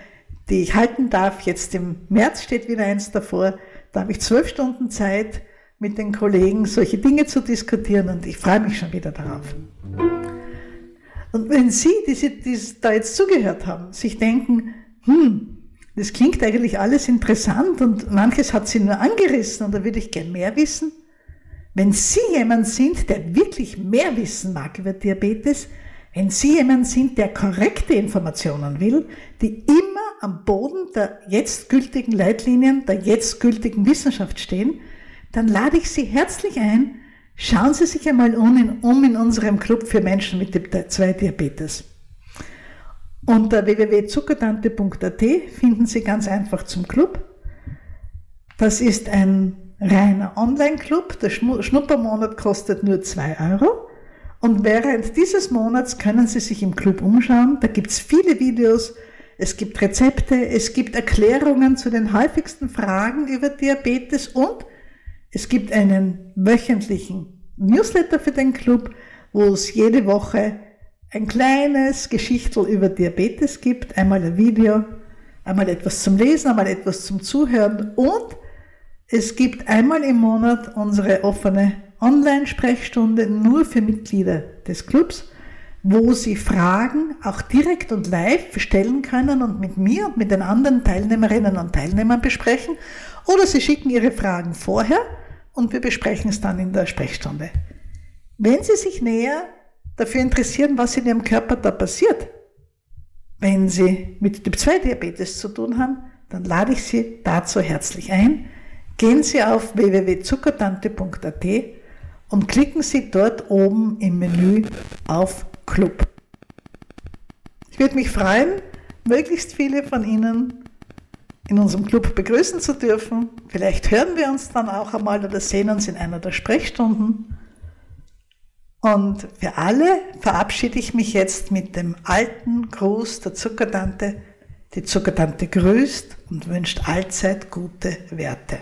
die 0.50 0.62
ich 0.62 0.74
halten 0.74 1.08
darf. 1.08 1.42
Jetzt 1.42 1.74
im 1.74 2.00
März 2.08 2.42
steht 2.42 2.68
wieder 2.68 2.84
eins 2.84 3.10
davor. 3.12 3.58
Da 3.92 4.00
habe 4.00 4.12
ich 4.12 4.20
zwölf 4.20 4.48
Stunden 4.48 4.90
Zeit, 4.90 5.42
mit 5.78 5.98
den 5.98 6.12
Kollegen 6.12 6.64
solche 6.64 6.98
Dinge 6.98 7.26
zu 7.26 7.40
diskutieren 7.40 8.08
und 8.08 8.26
ich 8.26 8.38
freue 8.38 8.60
mich 8.60 8.78
schon 8.78 8.92
wieder 8.92 9.12
darauf. 9.12 9.54
Und 11.32 11.50
wenn 11.50 11.70
Sie, 11.70 11.92
die, 12.06 12.14
Sie, 12.14 12.40
die 12.40 12.58
da 12.80 12.92
jetzt 12.92 13.16
zugehört 13.16 13.66
haben, 13.66 13.92
sich 13.92 14.18
denken, 14.18 14.74
hm, 15.02 15.55
das 15.96 16.12
klingt 16.12 16.42
eigentlich 16.42 16.78
alles 16.78 17.08
interessant 17.08 17.80
und 17.80 18.12
manches 18.12 18.52
hat 18.52 18.68
Sie 18.68 18.80
nur 18.80 19.00
angerissen 19.00 19.64
und 19.64 19.74
da 19.74 19.82
würde 19.82 19.98
ich 19.98 20.10
gern 20.10 20.30
mehr 20.30 20.54
wissen. 20.54 20.92
Wenn 21.74 21.92
Sie 21.92 22.20
jemand 22.32 22.68
sind, 22.68 23.08
der 23.08 23.34
wirklich 23.34 23.78
mehr 23.78 24.14
wissen 24.16 24.52
mag 24.52 24.78
über 24.78 24.92
Diabetes, 24.92 25.68
wenn 26.14 26.28
Sie 26.28 26.56
jemand 26.56 26.86
sind, 26.86 27.16
der 27.16 27.28
korrekte 27.28 27.94
Informationen 27.94 28.78
will, 28.78 29.06
die 29.40 29.64
immer 29.66 30.00
am 30.20 30.44
Boden 30.44 30.92
der 30.94 31.20
jetzt 31.28 31.70
gültigen 31.70 32.12
Leitlinien, 32.12 32.84
der 32.86 33.00
jetzt 33.00 33.40
gültigen 33.40 33.86
Wissenschaft 33.86 34.38
stehen, 34.38 34.80
dann 35.32 35.48
lade 35.48 35.78
ich 35.78 35.90
Sie 35.90 36.04
herzlich 36.04 36.58
ein, 36.58 36.96
schauen 37.36 37.72
Sie 37.72 37.86
sich 37.86 38.06
einmal 38.08 38.34
um 38.34 38.56
in, 38.56 38.78
um 38.80 39.02
in 39.04 39.16
unserem 39.16 39.58
Club 39.58 39.86
für 39.86 40.02
Menschen 40.02 40.38
mit 40.38 40.52
Typ 40.52 40.70
2 40.88 41.12
Diabetes. 41.14 41.84
Unter 43.26 43.66
www.zuckertante.at 43.66 45.20
finden 45.20 45.86
Sie 45.86 46.02
ganz 46.02 46.28
einfach 46.28 46.62
zum 46.62 46.86
Club. 46.86 47.24
Das 48.56 48.80
ist 48.80 49.08
ein 49.08 49.74
reiner 49.80 50.32
Online-Club. 50.36 51.18
Der 51.18 51.30
Schnuppermonat 51.30 52.36
kostet 52.36 52.84
nur 52.84 53.02
2 53.02 53.36
Euro. 53.52 53.88
Und 54.40 54.64
während 54.64 55.16
dieses 55.16 55.50
Monats 55.50 55.98
können 55.98 56.28
Sie 56.28 56.40
sich 56.40 56.62
im 56.62 56.76
Club 56.76 57.02
umschauen. 57.02 57.58
Da 57.60 57.66
gibt 57.66 57.90
es 57.90 57.98
viele 57.98 58.38
Videos, 58.38 58.94
es 59.38 59.56
gibt 59.56 59.80
Rezepte, 59.82 60.48
es 60.48 60.72
gibt 60.72 60.94
Erklärungen 60.94 61.76
zu 61.76 61.90
den 61.90 62.12
häufigsten 62.12 62.68
Fragen 62.68 63.26
über 63.28 63.50
Diabetes 63.50 64.28
und 64.28 64.64
es 65.30 65.48
gibt 65.48 65.72
einen 65.72 66.32
wöchentlichen 66.36 67.50
Newsletter 67.56 68.18
für 68.18 68.30
den 68.30 68.52
Club, 68.52 68.94
wo 69.32 69.44
es 69.52 69.74
jede 69.74 70.06
Woche 70.06 70.60
ein 71.10 71.26
kleines 71.26 72.08
Geschichtel 72.08 72.66
über 72.66 72.88
Diabetes 72.88 73.60
gibt, 73.60 73.96
einmal 73.96 74.22
ein 74.22 74.36
Video, 74.36 74.84
einmal 75.44 75.68
etwas 75.68 76.02
zum 76.02 76.16
Lesen, 76.16 76.48
einmal 76.48 76.66
etwas 76.66 77.06
zum 77.06 77.22
Zuhören 77.22 77.92
und 77.96 78.36
es 79.08 79.36
gibt 79.36 79.68
einmal 79.68 80.02
im 80.02 80.16
Monat 80.16 80.76
unsere 80.76 81.22
offene 81.22 81.74
Online-Sprechstunde 82.00 83.28
nur 83.28 83.64
für 83.64 83.80
Mitglieder 83.80 84.40
des 84.66 84.84
Clubs, 84.84 85.30
wo 85.84 86.12
Sie 86.12 86.34
Fragen 86.34 87.14
auch 87.22 87.40
direkt 87.40 87.92
und 87.92 88.08
live 88.08 88.58
stellen 88.58 89.02
können 89.02 89.42
und 89.42 89.60
mit 89.60 89.76
mir 89.76 90.06
und 90.06 90.16
mit 90.16 90.32
den 90.32 90.42
anderen 90.42 90.82
Teilnehmerinnen 90.82 91.56
und 91.56 91.72
Teilnehmern 91.72 92.20
besprechen. 92.20 92.76
Oder 93.26 93.46
Sie 93.46 93.60
schicken 93.60 93.90
Ihre 93.90 94.10
Fragen 94.10 94.54
vorher 94.54 94.98
und 95.52 95.72
wir 95.72 95.80
besprechen 95.80 96.30
es 96.30 96.40
dann 96.40 96.58
in 96.58 96.72
der 96.72 96.86
Sprechstunde. 96.86 97.50
Wenn 98.38 98.64
Sie 98.64 98.76
sich 98.76 99.00
näher 99.00 99.44
dafür 99.96 100.20
interessieren, 100.20 100.78
was 100.78 100.96
in 100.96 101.06
Ihrem 101.06 101.24
Körper 101.24 101.56
da 101.56 101.70
passiert, 101.70 102.28
wenn 103.38 103.68
Sie 103.68 104.16
mit 104.20 104.44
Typ 104.44 104.58
2 104.58 104.78
Diabetes 104.80 105.38
zu 105.38 105.48
tun 105.48 105.78
haben, 105.78 105.98
dann 106.28 106.44
lade 106.44 106.72
ich 106.72 106.82
Sie 106.82 107.20
dazu 107.22 107.60
herzlich 107.60 108.10
ein. 108.12 108.46
Gehen 108.96 109.22
Sie 109.22 109.42
auf 109.42 109.76
www.zuckertante.at 109.76 111.44
und 112.28 112.48
klicken 112.48 112.82
Sie 112.82 113.10
dort 113.10 113.50
oben 113.50 113.98
im 114.00 114.18
Menü 114.18 114.62
auf 115.06 115.46
Club. 115.66 116.08
Ich 117.70 117.78
würde 117.78 117.94
mich 117.94 118.10
freuen, 118.10 118.62
möglichst 119.06 119.52
viele 119.52 119.82
von 119.82 120.02
Ihnen 120.02 120.64
in 121.48 121.58
unserem 121.58 121.84
Club 121.84 122.14
begrüßen 122.14 122.60
zu 122.60 122.72
dürfen. 122.72 123.28
Vielleicht 123.48 123.90
hören 123.90 124.16
wir 124.16 124.28
uns 124.30 124.48
dann 124.48 124.68
auch 124.68 124.94
einmal 124.94 125.24
oder 125.24 125.40
sehen 125.40 125.70
uns 125.70 125.86
in 125.86 125.96
einer 125.96 126.18
der 126.18 126.32
Sprechstunden. 126.32 127.36
Und 128.80 129.26
für 129.38 129.56
alle 129.56 130.00
verabschiede 130.20 130.78
ich 130.78 130.94
mich 130.94 131.12
jetzt 131.12 131.50
mit 131.50 131.76
dem 131.76 131.96
alten 132.04 132.70
Gruß 132.70 133.20
der 133.20 133.34
Zuckertante. 133.34 134.22
Die 134.74 134.82
Zuckertante 134.82 135.46
grüßt 135.46 136.16
und 136.30 136.48
wünscht 136.48 136.88
allzeit 136.88 137.50
gute 137.50 137.96
Werte. 138.10 138.58